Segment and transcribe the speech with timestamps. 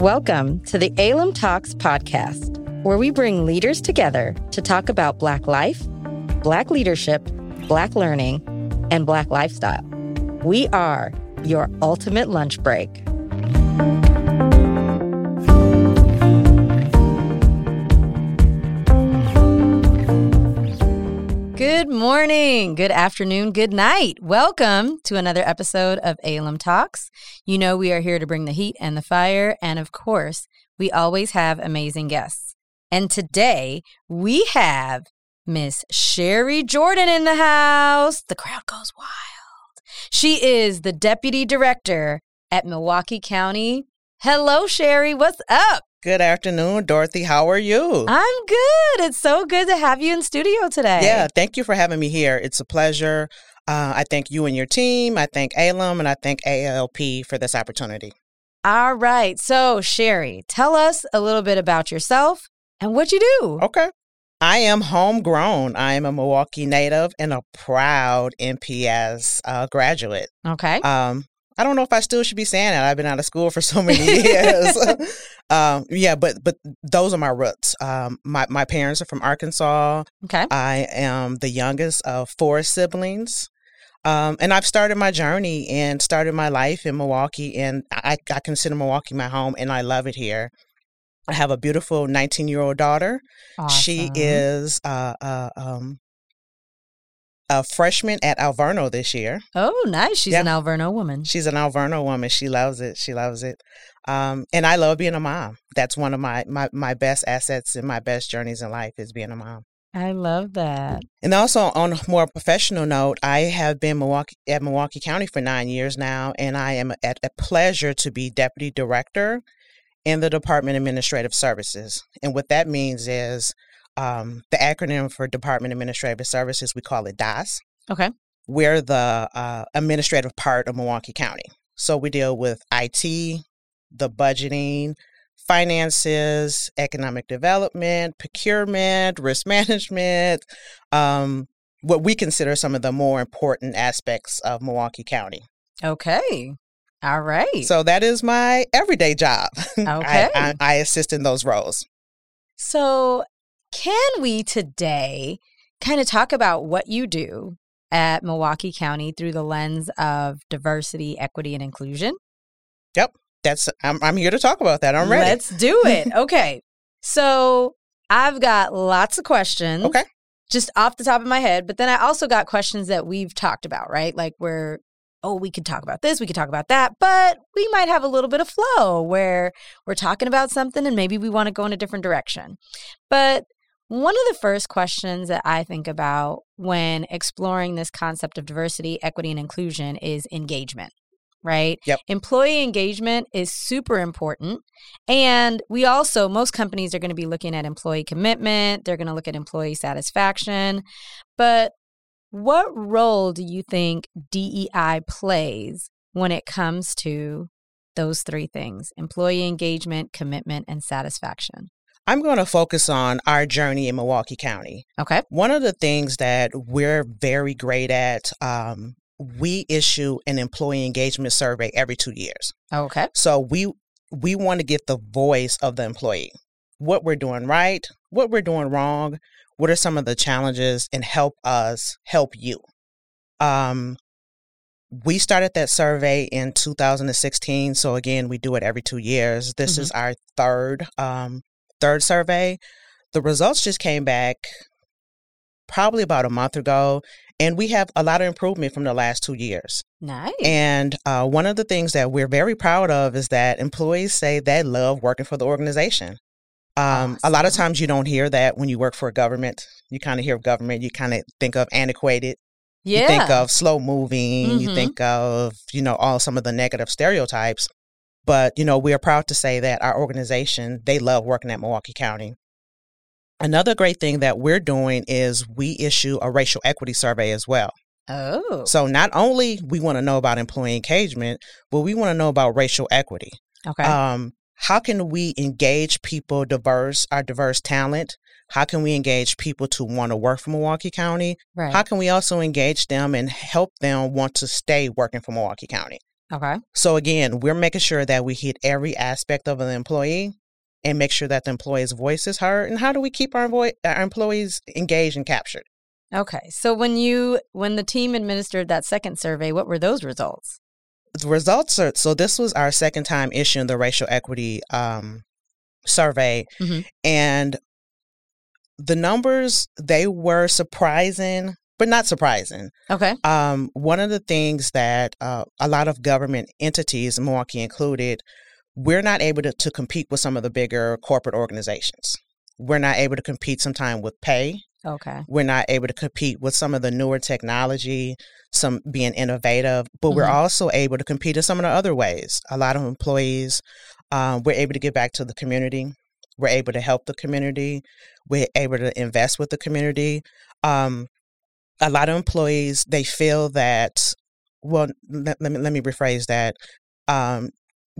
[0.00, 5.46] Welcome to the Alum Talks podcast, where we bring leaders together to talk about Black
[5.46, 5.88] life,
[6.42, 7.24] Black leadership,
[7.66, 8.42] Black learning,
[8.90, 9.82] and Black lifestyle.
[10.44, 11.14] We are
[11.44, 13.05] your ultimate lunch break.
[21.68, 24.18] Good morning, good afternoon, good night.
[24.22, 27.10] Welcome to another episode of Alum Talks.
[27.44, 29.56] You know, we are here to bring the heat and the fire.
[29.60, 30.46] And of course,
[30.78, 32.54] we always have amazing guests.
[32.92, 35.06] And today we have
[35.44, 38.22] Miss Sherry Jordan in the house.
[38.22, 39.80] The crowd goes wild.
[40.08, 43.86] She is the deputy director at Milwaukee County.
[44.18, 45.14] Hello, Sherry.
[45.14, 45.85] What's up?
[46.02, 47.22] Good afternoon, Dorothy.
[47.22, 48.04] How are you?
[48.06, 49.06] I'm good.
[49.06, 51.00] It's so good to have you in studio today.
[51.02, 52.36] Yeah, thank you for having me here.
[52.36, 53.28] It's a pleasure.
[53.66, 55.16] Uh, I thank you and your team.
[55.16, 58.12] I thank ALUM and I thank ALP for this opportunity.
[58.62, 59.40] All right.
[59.40, 63.58] So, Sherry, tell us a little bit about yourself and what you do.
[63.62, 63.90] Okay.
[64.40, 65.76] I am homegrown.
[65.76, 70.28] I am a Milwaukee native and a proud MPS uh, graduate.
[70.46, 70.80] Okay.
[70.82, 71.24] Um,
[71.58, 72.84] I don't know if I still should be saying that.
[72.84, 74.76] I've been out of school for so many years.
[75.50, 77.74] um, yeah, but but those are my roots.
[77.80, 80.04] Um, my my parents are from Arkansas.
[80.24, 80.46] Okay.
[80.50, 83.48] I am the youngest of four siblings.
[84.04, 88.38] Um, and I've started my journey and started my life in Milwaukee, and I, I
[88.38, 90.50] consider Milwaukee my home, and I love it here.
[91.28, 93.20] I have a beautiful 19 year old daughter.
[93.58, 93.80] Awesome.
[93.80, 95.98] She is uh, uh, um,
[97.48, 99.40] a freshman at Alverno this year.
[99.54, 100.18] Oh, nice.
[100.18, 101.24] She's an Alverno woman.
[101.24, 102.28] She's an Alverno woman.
[102.28, 102.96] She loves it.
[102.96, 103.60] She loves it.
[104.08, 105.58] Um, and I love being a mom.
[105.74, 109.12] That's one of my, my my best assets and my best journeys in life is
[109.12, 109.64] being a mom.
[109.94, 111.02] I love that.
[111.22, 115.40] And also on a more professional note, I have been Milwaukee at Milwaukee County for
[115.40, 119.42] nine years now, and I am at a pleasure to be deputy director
[120.04, 122.04] in the Department of Administrative Services.
[122.22, 123.54] And what that means is
[123.96, 127.60] um, the acronym for Department Administrative Services, we call it DAS.
[127.90, 128.10] Okay.
[128.46, 131.44] We're the uh, administrative part of Milwaukee County.
[131.74, 133.02] So we deal with IT,
[133.90, 134.94] the budgeting,
[135.46, 140.44] finances, economic development, procurement, risk management,
[140.92, 141.46] um,
[141.82, 145.42] what we consider some of the more important aspects of Milwaukee County.
[145.84, 146.54] Okay.
[147.02, 147.64] All right.
[147.64, 149.50] So that is my everyday job.
[149.78, 149.86] Okay.
[149.88, 151.86] I, I, I assist in those roles.
[152.56, 153.24] So,
[153.76, 155.38] can we today
[155.80, 157.56] kind of talk about what you do
[157.90, 162.14] at Milwaukee County through the lens of diversity, equity, and inclusion?
[162.96, 163.12] Yep.
[163.42, 164.94] That's I'm, I'm here to talk about that.
[164.94, 165.26] I'm ready.
[165.26, 166.08] Let's do it.
[166.16, 166.62] Okay.
[167.02, 167.76] So,
[168.10, 169.84] I've got lots of questions.
[169.84, 170.02] Okay.
[170.50, 173.34] Just off the top of my head, but then I also got questions that we've
[173.34, 174.16] talked about, right?
[174.16, 174.80] Like where
[175.22, 178.04] oh, we could talk about this, we could talk about that, but we might have
[178.04, 179.50] a little bit of flow where
[179.84, 182.56] we're talking about something and maybe we want to go in a different direction.
[183.10, 183.44] But
[183.88, 189.00] one of the first questions that I think about when exploring this concept of diversity,
[189.02, 190.92] equity, and inclusion is engagement,
[191.42, 191.78] right?
[191.86, 192.00] Yep.
[192.08, 194.60] Employee engagement is super important.
[195.06, 199.06] And we also, most companies are going to be looking at employee commitment, they're going
[199.06, 200.82] to look at employee satisfaction.
[201.38, 201.72] But
[202.30, 207.48] what role do you think DEI plays when it comes to
[207.94, 211.68] those three things employee engagement, commitment, and satisfaction?
[212.06, 214.84] I'm going to focus on our journey in Milwaukee County.
[214.98, 215.22] Okay.
[215.28, 221.32] One of the things that we're very great at, um, we issue an employee engagement
[221.32, 222.52] survey every two years.
[222.72, 223.08] Okay.
[223.14, 223.66] So we
[224.12, 226.30] we want to get the voice of the employee,
[226.78, 229.18] what we're doing right, what we're doing wrong,
[229.56, 232.60] what are some of the challenges, and help us help you.
[233.40, 233.96] Um,
[235.04, 237.74] we started that survey in 2016.
[237.74, 239.52] So again, we do it every two years.
[239.56, 239.80] This Mhm.
[239.80, 241.42] is our third um,
[241.80, 242.58] third survey.
[243.12, 244.36] The results just came back
[245.68, 247.02] probably about a month ago,
[247.40, 249.82] and we have a lot of improvement from the last two years.
[250.00, 250.32] Nice.
[250.42, 254.40] And uh, one of the things that we're very proud of is that employees say
[254.40, 256.16] they love working for the organization.
[256.76, 259.64] Um, A lot of times you don't hear that when you work for a government.
[259.90, 262.36] You kind of hear of government, you kind of think of antiquated,
[262.84, 263.00] yeah.
[263.02, 264.74] you think of slow moving, you Mhm.
[264.74, 267.68] think of, you know, all some of the negative stereotypes.
[268.26, 271.60] But, you know, we are proud to say that our organization, they love working at
[271.60, 272.34] Milwaukee County.
[273.38, 277.70] Another great thing that we're doing is we issue a racial equity survey as well.
[278.08, 278.64] oh.
[278.66, 281.40] So not only we want to know about employee engagement,
[281.70, 283.30] but we want to know about racial equity.
[283.66, 283.84] okay.
[283.84, 288.16] Um, how can we engage people diverse, our diverse talent?
[288.50, 291.36] How can we engage people to want to work for Milwaukee County?
[291.54, 291.72] right.
[291.72, 295.66] How can we also engage them and help them want to stay working for Milwaukee
[295.66, 295.98] County?
[296.32, 296.56] Okay.
[296.74, 300.32] So again, we're making sure that we hit every aspect of an employee
[300.82, 302.70] and make sure that the employee's voice is heard.
[302.70, 305.64] And how do we keep our, vo- our employees engaged and captured?
[306.14, 306.48] Okay.
[306.50, 310.60] So when you when the team administered that second survey, what were those results?
[311.20, 315.22] The results are so this was our second time issuing the racial equity um,
[315.84, 316.84] survey, Mhm.
[317.02, 317.56] and
[318.78, 322.70] the numbers they were surprising, but not surprising.
[322.90, 323.14] Okay.
[323.24, 328.20] Um, one of the things that uh, a lot of government entities, Milwaukee included,
[328.74, 332.16] we're not able to, to compete with some of the bigger corporate organizations.
[332.58, 334.60] We're not able to compete sometime with pay.
[334.84, 335.22] Okay.
[335.28, 338.14] We're not able to compete with some of the newer technology,
[338.52, 340.32] some being innovative, but we're Mhm.
[340.34, 342.40] also able to compete in some of the other ways.
[342.50, 343.60] A lot of employees,
[344.12, 345.92] um, we're able to give back to the community.
[346.38, 347.82] We're able to help the community.
[348.28, 350.22] We're able to invest with the community.
[350.62, 351.06] Um,
[351.80, 354.14] a lot of employees they feel that.
[354.62, 356.56] Well, let, let me let me rephrase that.
[357.08, 357.50] Um,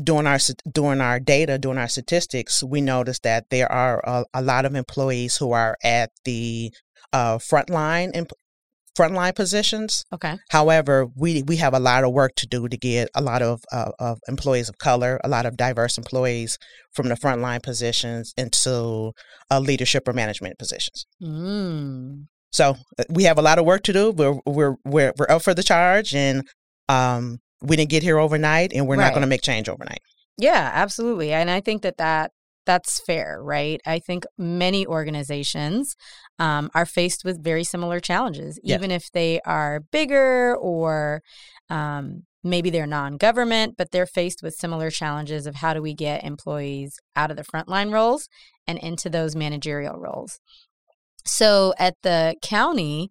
[0.02, 0.38] during our
[0.70, 4.74] during our data, during our statistics, we noticed that there are a, a lot of
[4.74, 6.72] employees who are at the
[7.12, 8.32] uh, frontline imp-
[8.96, 10.04] frontline positions.
[10.12, 10.36] Okay.
[10.50, 13.62] However, we we have a lot of work to do to get a lot of
[13.72, 16.58] uh, of employees of color, a lot of diverse employees
[16.92, 19.12] from the frontline positions into
[19.50, 21.06] uh, leadership or management positions.
[21.22, 22.26] Mm.
[22.52, 24.10] So uh, we have a lot of work to do.
[24.10, 26.46] We're we're we're, we're up for the charge, and
[26.88, 30.00] um, we didn't get here overnight, and we're not going to make change overnight.
[30.38, 31.32] Yeah, absolutely.
[31.32, 32.32] And I think that that
[32.66, 33.80] that's fair, right?
[33.86, 35.96] I think many organizations
[36.38, 41.22] um, are faced with very similar challenges, even if they are bigger or
[41.70, 46.24] um, maybe they're non-government, but they're faced with similar challenges of how do we get
[46.24, 48.28] employees out of the frontline roles
[48.66, 50.40] and into those managerial roles.
[51.26, 53.10] So at the county,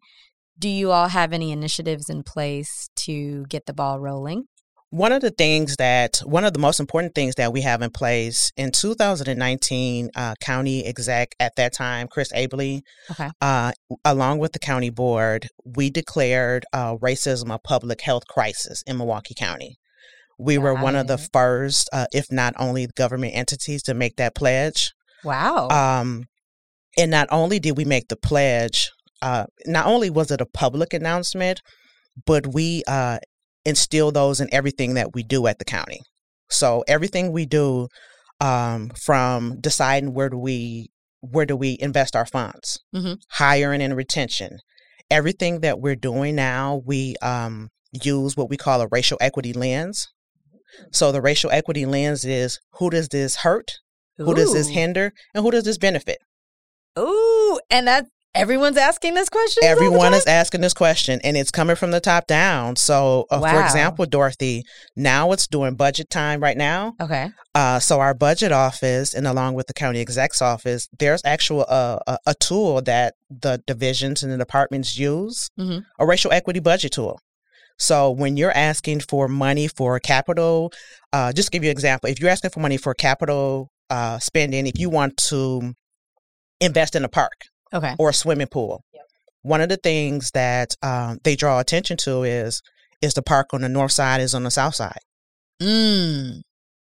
[0.58, 4.46] do you all have any initiatives in place to get the ball rolling?
[4.92, 7.90] One of the things that, one of the most important things that we have in
[7.90, 12.82] place in 2019, uh, county exec at that time, Chris Abele,
[13.12, 13.30] Okay.
[13.42, 13.74] uh,
[14.06, 19.36] along with the county board, we declared uh, racism a public health crisis in Milwaukee
[19.38, 19.76] County.
[20.40, 24.36] We were one of the first, uh, if not only, government entities to make that
[24.36, 24.94] pledge.
[25.24, 25.68] Wow.
[25.70, 26.26] Um,
[26.98, 30.94] and not only did we make the pledge, uh, not only was it a public
[30.94, 31.62] announcement,
[32.26, 33.20] but we uh,
[33.66, 36.00] instill those in everything that we do at the county.
[36.50, 37.88] So everything we do,
[38.40, 40.90] um, from deciding where do we
[41.22, 43.18] where do we invest our funds, Mhm.
[43.32, 44.60] hiring and retention,
[45.10, 50.08] everything that we're doing now, we um, use what we call a racial equity lens.
[50.92, 53.72] So the racial equity lens is who does this hurt,
[54.18, 56.20] who does this hinder, and who does this benefit?
[56.98, 59.64] Ooh, and that everyone's asking this question.
[59.64, 62.76] Everyone is asking this question, and it's coming from the top down.
[62.76, 64.64] So, uh, for example, Dorothy,
[64.96, 66.94] now it's doing budget time right now.
[67.02, 67.30] Okay.
[67.54, 72.00] Uh, so, our budget office, and along with the county exec's office, there's actual uh,
[72.08, 75.84] a, a tool that the divisions and the departments use, Mhm.
[76.00, 77.20] a racial equity budget tool.
[77.78, 80.72] So, when you're asking for money for capital,
[81.12, 84.18] uh, just to give you an example, if you're asking for money for capital uh,
[84.20, 85.74] spending, if you want to
[86.66, 87.34] invest in a park
[87.74, 87.96] Okay.
[88.00, 88.82] or a swimming pool.
[89.42, 92.62] One of the things that um, they draw attention to is
[93.02, 94.98] is the park on the north side is on the south side.
[95.62, 96.42] Mm.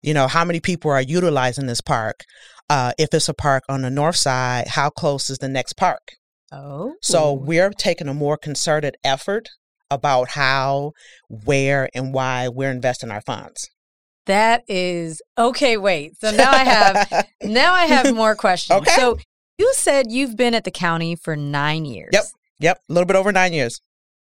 [0.03, 2.21] You know how many people are utilizing this park.
[2.71, 6.01] Uh, if it's a park on the north side, how close is the next park?
[6.53, 6.95] Oh.
[7.03, 9.49] So we're taking a more concerted effort
[9.91, 10.93] about how,
[11.29, 13.69] where, and why we're investing our funds.
[14.27, 15.77] that is okay.
[15.77, 16.13] Wait.
[16.21, 18.81] So now I have now I have more questions.
[18.81, 18.91] Okay.
[18.97, 19.19] So
[19.59, 22.11] you said you've been at the county for nine years.
[22.13, 22.25] Yep.
[22.59, 23.81] Yep, a little bit over nine years.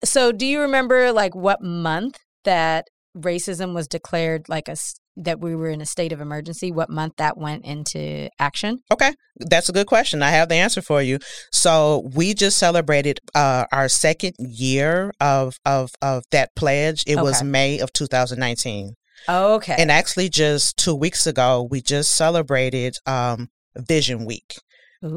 [0.04, 4.76] So do you remember like what month that racism was declared like a
[5.16, 6.70] that we were in a state of emergency?
[6.70, 8.80] What month that went into action?
[8.90, 10.22] Okay, that's a good question.
[10.22, 11.18] I have the answer for you.
[11.52, 17.04] So we just celebrated uh, our second year of of of that pledge.
[17.06, 18.94] It was May of 2019,
[19.28, 19.76] Okay.
[19.78, 24.56] and actually just two weeks ago we just celebrated um, Vision Week.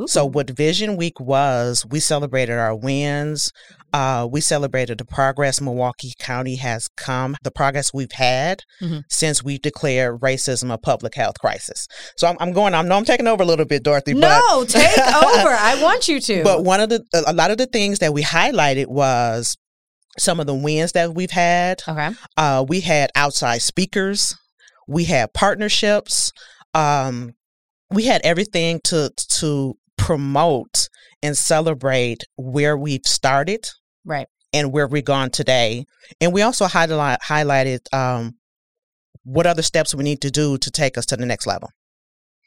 [0.06, 3.52] So what Vision Week was, we celebrated our wins.
[3.92, 9.04] Uh, we celebrated the progress Milwaukee County has come, the progress we've had Mhm.
[9.10, 11.88] since we've declared racism a public health crisis.
[12.16, 12.74] So I'm, I'm going.
[12.76, 14.14] I know I'm taking over a little bit, Dorothy.
[14.14, 15.50] but No, take over.
[15.50, 16.44] I want you to.
[16.44, 19.58] but one of the a lot of the things that we highlighted was
[20.20, 21.82] some of the wins that we've had.
[21.88, 22.10] okay.
[22.38, 24.36] Uh, we had outside speakers.
[24.88, 26.32] We had partnerships.
[26.74, 27.34] Um,
[27.92, 30.90] we had everything to to promote
[31.22, 33.68] and celebrate where we've started
[34.04, 34.28] Right.
[34.52, 35.86] and where we're gone today.
[36.20, 38.34] And we also highlight, highlighted um,
[39.24, 41.70] what other steps we need to do to take us to the next level.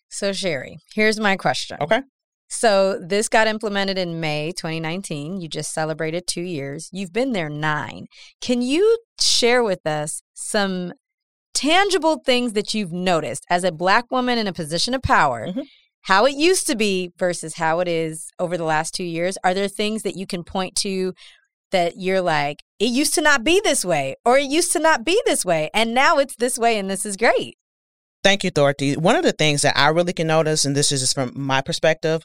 [0.09, 1.79] So, Sherry, here's my question.
[1.81, 2.01] Okay.
[2.49, 5.41] So, this got implemented in May 2019.
[5.41, 6.89] You just celebrated two years.
[6.93, 8.07] You've been there nine.
[8.41, 10.93] Can you share with us some
[11.55, 15.49] tangible things that you've noticed as a Black woman in a position of power?
[15.49, 15.67] Mhm.
[16.03, 19.39] How it used to be versus how it is over the last two years?
[19.43, 21.15] Are there things that you can point to
[21.71, 25.05] that you're like, it used to not be this way, or it used to not
[25.05, 27.57] be this way, and now it's this way, and this is great?
[28.23, 28.97] Thank you, Dorothy.
[28.97, 31.63] One of the things that I really can notice, and this is just from my
[31.63, 32.23] perspective,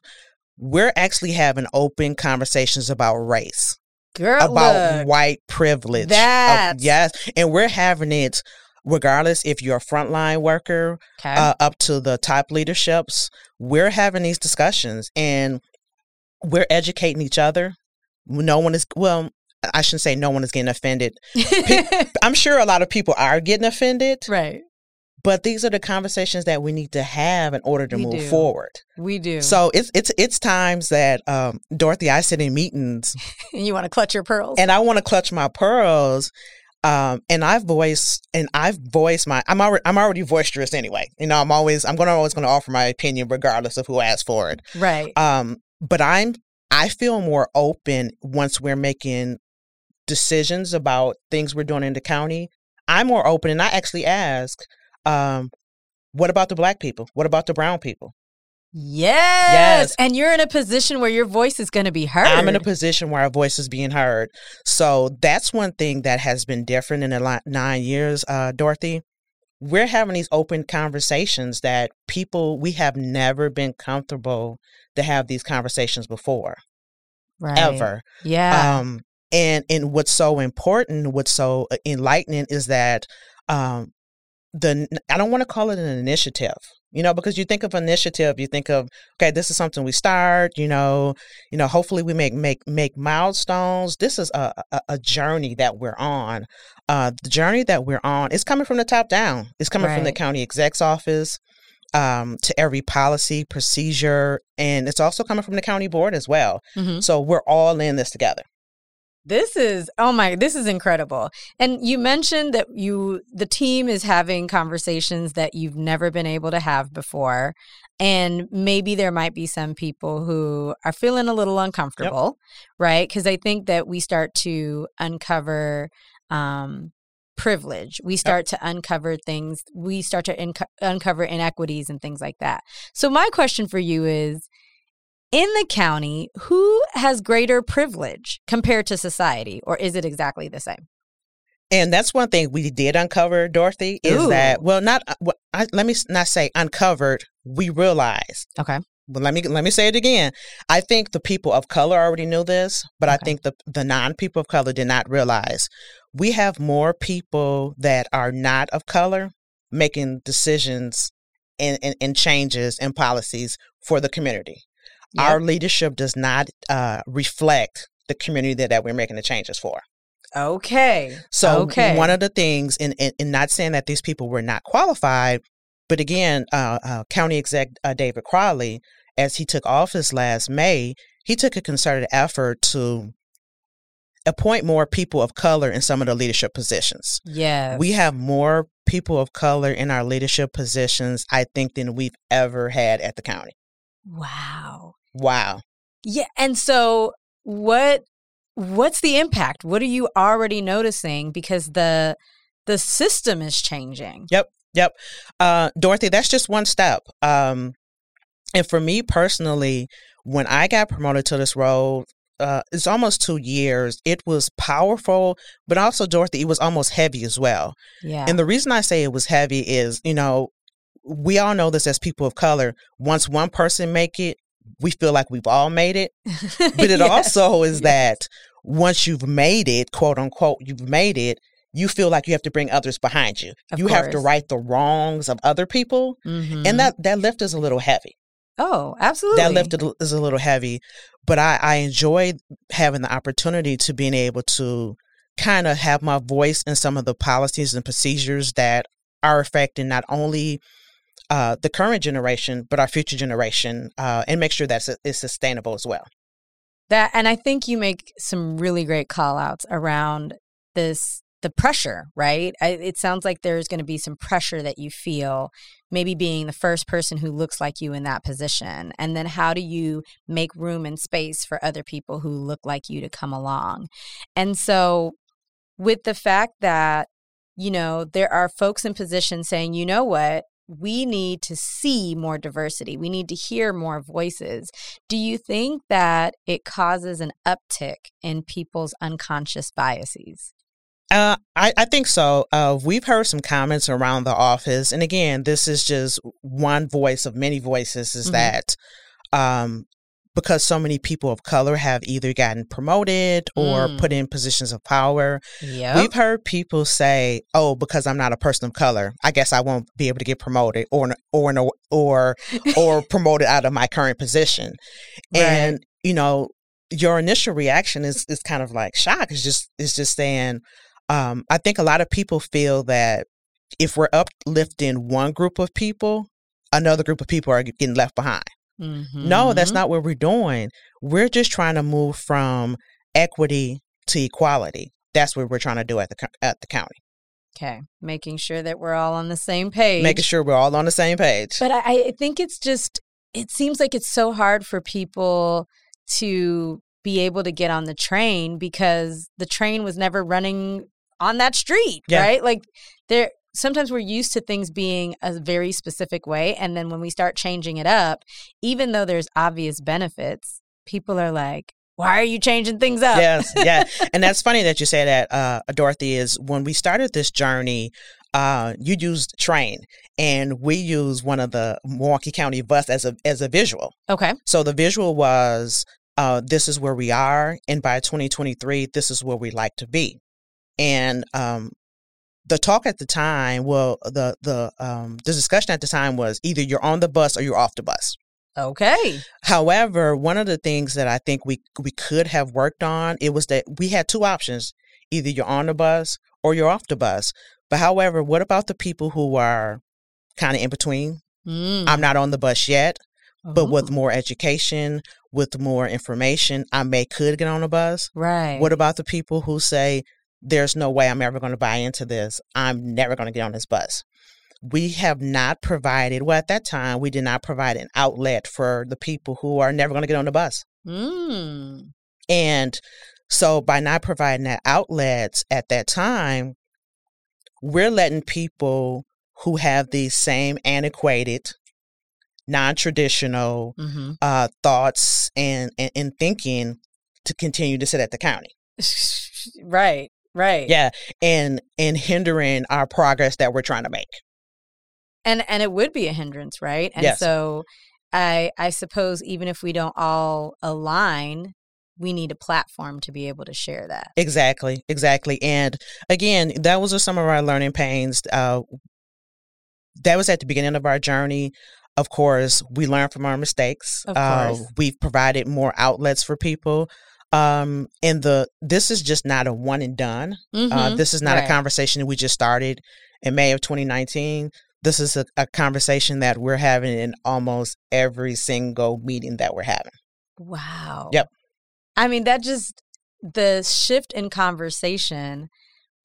[0.58, 3.78] we're actually having open conversations about race,
[4.16, 6.10] Girl, about look, white privilege.
[6.10, 8.44] That's- yes, and we're having it
[8.86, 11.34] regardless if you're a frontline worker okay.
[11.34, 13.30] uh, up to the top leaderships.
[13.60, 15.62] We're having these discussions and
[16.44, 17.76] we're educating each other.
[18.26, 19.30] No one is well.
[19.74, 21.18] I shouldn't say no one is getting offended.
[22.24, 24.62] I'm sure a lot of people are getting offended, right.
[25.22, 28.14] but these are the conversations that we need to have in order to We move
[28.14, 28.30] do.
[28.30, 28.72] forward.
[28.98, 29.42] We do.
[29.42, 33.16] So it's it's it's times that um, Dorothy, I sit in meetings
[33.54, 34.58] and you want to clutch your pearls.
[34.60, 36.32] and I want to clutch my pearls.
[36.84, 41.10] Um, and I've voiced and I've voiced my I'm already I'm already boisterous anyway.
[41.20, 44.24] You know, I'm always I'm gonna always gonna offer my opinion regardless of who asks
[44.24, 44.62] for it.
[44.76, 45.12] right.
[45.18, 46.36] Um, but I'm
[46.72, 49.38] I feel more open once we're making
[50.08, 52.50] decisions about things we're doing in the county.
[52.88, 54.60] I'm more open and I actually ask,
[55.06, 55.52] um,
[56.14, 57.08] what about the black people?
[57.14, 58.14] What about the brown people?
[58.72, 59.52] Yes.
[59.52, 59.96] Yes.
[60.00, 62.28] And you're in a position where your voice is going to be heard.
[62.28, 64.30] I'm in a position where our voice is being heard.
[64.66, 69.02] So that's one thing that has been different in the li- nine years, uh, Dorothy.
[69.62, 74.58] We're having these open conversations that people, we have never been comfortable
[74.96, 76.56] to have these conversations before,
[77.42, 77.58] right.
[77.58, 78.02] ever.
[78.24, 78.80] Yeah.
[78.80, 83.06] Um, and and what's so important, what's so uh, enlightening is that
[83.48, 83.92] um,
[84.54, 86.58] the I don't want to call it an initiative,
[86.92, 88.88] you know, because you think of initiative, you think of
[89.20, 91.14] okay, this is something we start, you know,
[91.52, 93.98] you know, hopefully we make make make milestones.
[93.98, 96.46] This is a a, a journey that we're on.
[96.88, 99.48] Uh, the journey that we're on is coming from the top down.
[99.60, 101.38] It's coming from the county exec's office
[101.94, 106.62] um, to every policy procedure, and it's also coming from the county board as well.
[106.76, 107.04] Mhm.
[107.04, 108.44] So we're all in this together.
[109.30, 111.30] This is oh my this is incredible.
[111.60, 116.52] And you mentioned that you the team is having conversations that you've never been able
[116.52, 117.54] to have before
[118.00, 122.38] and maybe there might be some people who are feeling a little uncomfortable,
[122.80, 123.12] right?
[123.12, 125.90] Cuz I think that we start to uncover
[126.30, 126.92] um
[127.38, 128.02] privilege.
[128.04, 129.64] We start to uncover things.
[129.74, 132.64] We start to inco- uncover inequities and things like that.
[132.94, 134.50] So my question for you is
[135.32, 140.60] in the county, who has greater privilege compared to society, or is it exactly the
[140.60, 140.88] same?
[141.72, 145.68] And that's one thing we did uncover, Dorothy, is that well, not uh, well, I,
[145.72, 147.26] let me not say uncovered.
[147.44, 148.48] We realized.
[148.60, 148.80] Okay.
[149.08, 150.32] But let me let me say it again.
[150.68, 154.16] I think the people of color already knew this, but I think the the non
[154.16, 155.68] people of color did not realize.
[156.12, 159.32] We have more people that are not of color
[159.72, 161.12] making decisions
[161.60, 164.64] and, and, and changes and policies for the community.
[165.18, 169.82] Our leadership does not uh, reflect the community that, that we're making the changes for.
[170.36, 171.18] okay.
[171.32, 171.98] So okay.
[171.98, 175.42] one of the things, in, and, and not saying that these people were not qualified,
[175.88, 178.82] but again, uh, uh, County Exec uh, David Crowley,
[179.18, 180.94] as he took office last May,
[181.26, 183.14] he took a concerted effort to
[184.26, 187.20] appoint more people of color in some of the leadership positions.
[187.26, 187.78] Yeah.
[187.78, 192.70] We have more people of color in our leadership positions, I think, than we've ever
[192.70, 193.52] had at the county.
[194.06, 194.94] wow.
[195.14, 195.62] Wow.
[196.04, 197.14] Yeah, and so
[197.44, 198.04] what
[198.56, 199.64] what's the impact?
[199.64, 202.16] What are you already noticing because the
[202.66, 204.28] the system is changing?
[204.30, 204.48] Yep.
[204.76, 204.94] Yep.
[205.40, 207.02] Uh, Dorothy, that's just one step.
[207.22, 207.74] Um,
[208.54, 209.88] and for me personally,
[210.24, 212.06] when I got promoted to this role,
[212.40, 214.00] uh, it's almost two years.
[214.06, 215.38] It was powerful,
[215.68, 217.74] but also, Dorothy, it was almost heavy as well.
[218.02, 218.26] Yeah.
[218.28, 220.50] And the reason I say it was heavy is, you know,
[221.04, 222.76] we all know this as people of color.
[222.98, 224.38] Once one person make it,
[224.80, 226.12] we feel like we've all made it.
[226.78, 228.28] But it also is that
[228.64, 231.40] once you've made it, quote unquote, you've made it,
[231.74, 233.54] you feel like you have to bring others behind you.
[233.72, 236.18] Of you have to right the wrongs of other people.
[236.26, 236.68] Mhm.
[236.68, 238.18] And that, that lift is a little heavy.
[238.58, 239.42] Oh, absolutely.
[239.42, 240.82] That lift is a little heavy.
[241.26, 242.34] But I, I enjoy
[242.72, 244.98] having the opportunity to being able to
[245.38, 248.88] kind of have my voice in some of the policies and procedures that
[249.24, 250.60] are affecting not only
[251.30, 255.74] uh, the current generation, but our future generation, uh, and make sure that it's sustainable
[255.74, 256.06] as well.
[256.90, 260.36] That and I think you make some really great call outs around
[260.74, 262.54] this the pressure, right?
[262.62, 265.52] I, it sounds like there's going to be some pressure that you feel,
[265.90, 268.92] maybe being the first person who looks like you in that position.
[269.00, 272.90] And then how do you make room and space for other people who look like
[272.90, 273.88] you to come along?
[274.36, 275.14] And so,
[275.78, 277.08] with the fact that,
[277.56, 282.14] you know, there are folks in positions saying, you know what, we need to see
[282.16, 282.96] more diversity.
[282.96, 284.70] We need to hear more voices.
[285.08, 290.54] Do you think that it causes an uptick in people's unconscious biases?
[291.12, 292.46] Uh, I, I think so.
[292.52, 297.26] Uh, we've heard some comments around the office, and again, this is just one voice
[297.26, 298.14] of many voices.
[298.14, 298.34] Is mm-hmm.
[298.34, 298.76] that
[299.34, 299.86] um,
[300.40, 303.98] because so many people of color have either gotten promoted or mm.
[304.00, 305.42] put in positions of power.
[305.62, 305.96] Yep.
[305.98, 309.62] We've heard people say, "Oh, because I'm not a person of color, I guess I
[309.62, 311.54] won't be able to get promoted or or
[311.92, 312.36] or
[312.78, 314.74] or promoted out of my current position."
[315.34, 315.44] Right.
[315.44, 316.48] And you know,
[316.90, 319.32] your initial reaction is is kind of like shock.
[319.32, 320.62] It's just it's just saying,
[321.10, 323.28] um, I think a lot of people feel that
[323.78, 326.28] if we're uplifting one group of people,
[326.72, 328.44] another group of people are getting left behind.
[328.80, 329.28] Mm-hmm.
[329.28, 330.70] No, that's not what we're doing.
[331.02, 332.78] We're just trying to move from
[333.14, 334.92] equity to equality.
[335.14, 336.98] That's what we're trying to do at the at the county.
[337.58, 340.04] Okay, making sure that we're all on the same page.
[340.04, 341.58] Making sure we're all on the same page.
[341.60, 343.02] But I, I think it's just
[343.34, 345.68] it seems like it's so hard for people
[346.18, 350.86] to be able to get on the train because the train was never running
[351.20, 352.22] on that street, yeah.
[352.22, 352.44] right?
[352.44, 352.62] Like
[353.08, 357.10] there sometimes we're used to things being a very specific way and then when we
[357.10, 358.24] start changing it up,
[358.62, 363.18] even though there's obvious benefits, people are like why are you changing things up?
[363.18, 363.84] Yes, yeah.
[364.14, 367.92] and that's funny that you say that, uh, Dorothy, is when we started this journey,
[368.34, 369.80] uh, you used train
[370.18, 373.94] and we used one of the Milwaukee County bus as a as a visual.
[374.10, 374.34] Okay.
[374.46, 379.22] So the visual was uh, this is where we are, and by 2023, this is
[379.22, 380.20] where we like to be.
[380.78, 381.72] And um,
[382.50, 386.40] the talk at the time, well, the the um, the discussion at the time was
[386.44, 388.18] either you're on the bus or you're off the bus.
[388.58, 389.22] Okay.
[389.44, 393.34] However, one of the things that I think we we could have worked on it
[393.34, 394.74] was that we had two options:
[395.12, 397.32] either you're on the bus or you're off the bus.
[397.70, 399.82] But however, what about the people who are
[400.38, 401.22] kind of in between?
[401.48, 401.88] Mm.
[401.88, 402.98] I'm not on the bus yet,
[403.44, 403.94] but with oh.
[403.94, 408.10] more education, with more information, I may could get on the bus.
[408.16, 408.60] Right.
[408.60, 410.04] What about the people who say
[410.42, 412.40] there's no way I'm ever going to buy into this.
[412.56, 414.04] I'm never going to get on this bus.
[414.62, 418.86] We have not provided, well, at that time, we did not provide an outlet for
[418.88, 420.66] the people who are never going to get on the bus.
[420.86, 421.92] Mm.
[422.28, 422.80] And
[423.30, 426.56] so by not providing that outlets at that time,
[427.62, 429.06] we're letting people
[429.44, 431.52] who have these same antiquated,
[432.48, 434.12] non-traditional mm-hmm.
[434.22, 436.78] uh, thoughts and, and, and thinking
[437.26, 438.50] to continue to sit at the county.
[439.64, 440.12] right.
[440.36, 440.70] Right.
[440.70, 440.90] Yeah.
[441.22, 444.10] And and hindering our progress that we're trying to make.
[445.26, 446.92] And and it would be a hindrance, right?
[446.96, 447.20] And yes.
[447.20, 447.64] so
[448.14, 451.54] I I suppose even if we don't all align,
[451.98, 454.12] we need a platform to be able to share that.
[454.16, 455.42] Exactly, exactly.
[455.42, 455.76] And
[456.10, 458.22] again, that was some of our learning pains.
[458.32, 458.62] Uh,
[460.04, 461.52] that was at the beginning of our journey.
[461.98, 464.06] Of course, we learn from our mistakes.
[464.08, 464.62] Of course.
[464.62, 466.90] Uh, we've provided more outlets for people
[467.32, 470.36] um and the this is just not a one and done.
[470.54, 470.74] Uh, mm-hmm.
[470.74, 471.46] uh this is not right.
[471.46, 472.80] a conversation that we just started
[473.22, 474.50] in may of 2019
[474.82, 479.64] this is a, a, conversation that we're having in almost every single meeting that we're
[479.64, 479.92] having.
[480.38, 481.10] Wow.
[481.12, 481.28] Yep.
[481.98, 482.82] I mean that just
[483.22, 485.50] the shift in conversation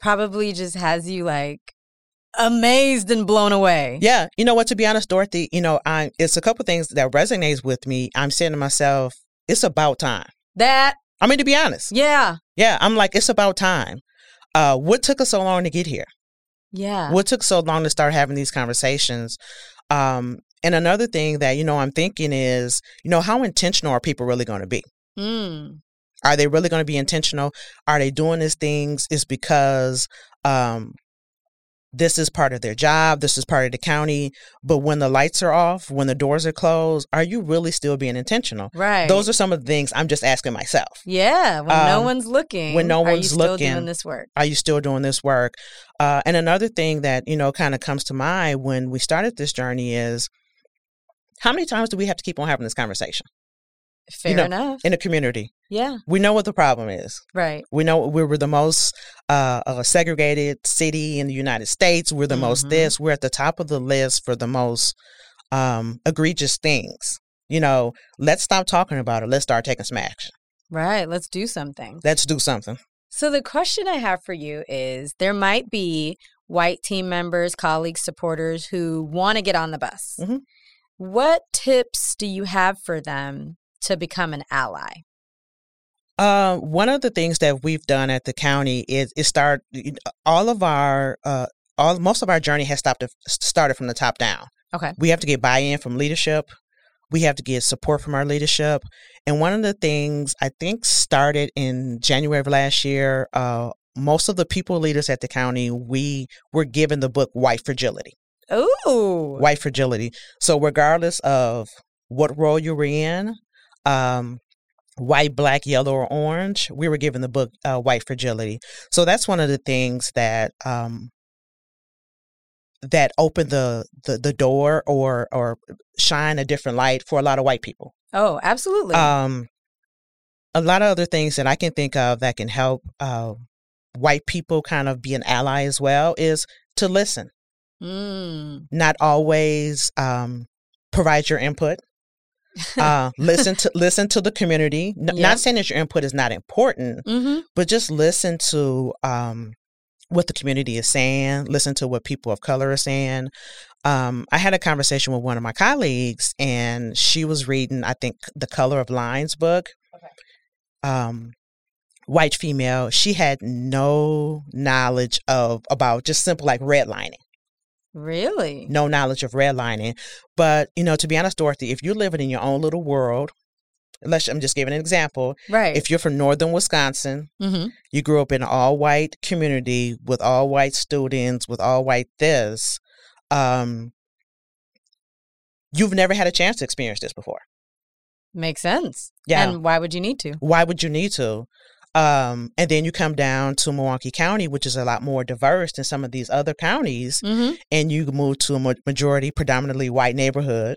[0.01, 1.61] probably just has you like
[2.37, 3.99] amazed and blown away.
[4.03, 4.27] Yeah.
[4.37, 4.67] You know what?
[4.69, 8.11] To be honest dorothy you know i it's a couple things that resonates with me.
[8.17, 9.15] I'm saying to myself
[9.47, 10.29] it's about time.
[10.57, 11.91] That I mean, to be honest.
[11.91, 12.37] Yeah.
[12.55, 12.77] Yeah.
[12.83, 14.01] I'm like, it's about time.
[14.55, 16.05] Uh, what took us so long to get here?
[16.71, 17.11] Yeah.
[17.11, 19.39] What took so long to start having these conversations?
[19.89, 24.01] Um, and another thing that, you know, I'm thinking is, you know, how intentional are
[24.01, 24.83] people really going to be?
[25.19, 25.79] Mm.
[26.25, 27.53] Are they really going to be intentional?
[27.89, 30.07] Are they doing these things is because
[30.45, 30.93] um,
[31.97, 34.33] this is part of their job, this is part of the county.
[34.63, 37.97] But when the lights are off, when the doors are closed, are you really still
[37.97, 38.71] being intentional?
[38.75, 39.09] Right.
[39.09, 41.03] Those are some of the things I'm just asking myself.
[41.07, 41.61] Yeah.
[41.61, 42.75] When um, no one's looking.
[42.75, 43.73] When no one's looking.
[43.73, 44.29] doing this work?
[44.37, 45.55] Are you still doing this work?
[46.01, 49.37] Uh, and another thing that, you know, kind of comes to mind when we started
[49.37, 50.29] this journey is
[51.41, 53.27] how many times do we have to keep on having this conversation?
[54.13, 54.81] Fair you know, enough.
[54.85, 55.53] In a community.
[55.71, 55.99] Yeah.
[56.07, 57.21] We know what the problem is.
[57.35, 57.65] Right.
[57.73, 58.95] We know we were the most
[59.29, 62.13] uh, uh, segregated city in the United States.
[62.13, 62.43] We're the mm-hmm.
[62.43, 63.01] most this.
[63.01, 64.95] We're at the top of the list for the most
[65.51, 67.19] um, egregious things.
[67.49, 69.29] You know, let's stop talking about it.
[69.29, 70.33] Let's start taking some action.
[70.71, 71.09] Right.
[71.09, 72.01] Let's do something.
[72.05, 72.79] Let's do something.
[73.09, 78.01] So the question I have for you is there might be white team members, colleagues,
[78.01, 80.19] supporters who want to get on the bus.
[80.21, 80.41] Mhm.
[80.97, 84.91] What tips do you have for them to become an ally?
[86.19, 89.63] Uh, one of the things that we've done at the county is is start
[90.25, 94.19] all of our uh all most of our journey has stopped started from the top
[94.19, 94.47] down.
[94.73, 94.93] Okay.
[94.99, 96.51] We have to get buy-in from leadership.
[97.11, 98.83] We have to get support from our leadership.
[99.27, 104.29] And one of the things I think started in January of last year, uh, most
[104.29, 108.15] of the people leaders at the county, we were given the book White Fragility.
[108.53, 109.37] Ooh.
[109.39, 110.11] White Fragility.
[110.41, 111.69] So regardless of
[112.09, 113.35] what role you were in,
[113.85, 114.39] um,
[114.97, 118.59] white, black, yellow, or orange, we were given the book uh, White Fragility.
[118.91, 121.11] So that's one of the things that um,
[122.83, 125.59] that opened the, the the door or or
[125.99, 127.95] shine a different light for a lot of white people.
[128.13, 128.95] Oh, absolutely.
[128.95, 129.49] Um,
[130.55, 133.35] a lot of other things that I can think of that can help uh,
[133.97, 137.31] white people kind of be an ally as well is to listen,
[137.83, 138.67] mm.
[138.71, 140.47] not always um,
[140.93, 141.79] provide your input.
[142.79, 144.95] Uh, listen to listen to the community.
[144.99, 145.17] N- Yep.
[145.17, 149.53] Not saying that your input is not important, hmm but just listen to um,
[150.09, 151.47] what the community is saying.
[151.47, 153.29] Listen to what people of color are saying.
[153.85, 157.93] Um, I had a conversation with one of my colleagues, and she was reading, I
[158.01, 159.67] think, the Color of Lines book.
[159.95, 160.09] Okay.
[160.91, 161.33] Um,
[162.07, 162.91] white female.
[162.91, 167.13] She had no knowledge of about just simple like redlining.
[167.95, 168.67] Really?
[168.69, 169.97] No knowledge of redlining.
[170.37, 173.31] But you know, to be honest, Dorothy, if you're living in your own little world,
[174.03, 175.37] let's I'm just giving an example.
[175.49, 175.77] Right.
[175.77, 180.21] If you're from northern Wisconsin, hmm you grew up in an all white community with
[180.21, 182.81] all white students, with all white this,
[183.31, 183.93] um,
[185.73, 187.41] you've never had a chance to experience this before.
[188.35, 189.13] Makes sense.
[189.29, 189.49] Yeah.
[189.49, 190.35] And why would you need to?
[190.41, 191.47] Why would you need to?
[191.95, 195.73] Um, and then you come down to Milwaukee County, which is a lot more diverse
[195.73, 200.17] than some of these other counties, hmm and you move to a majority, predominantly white
[200.17, 200.77] neighborhood.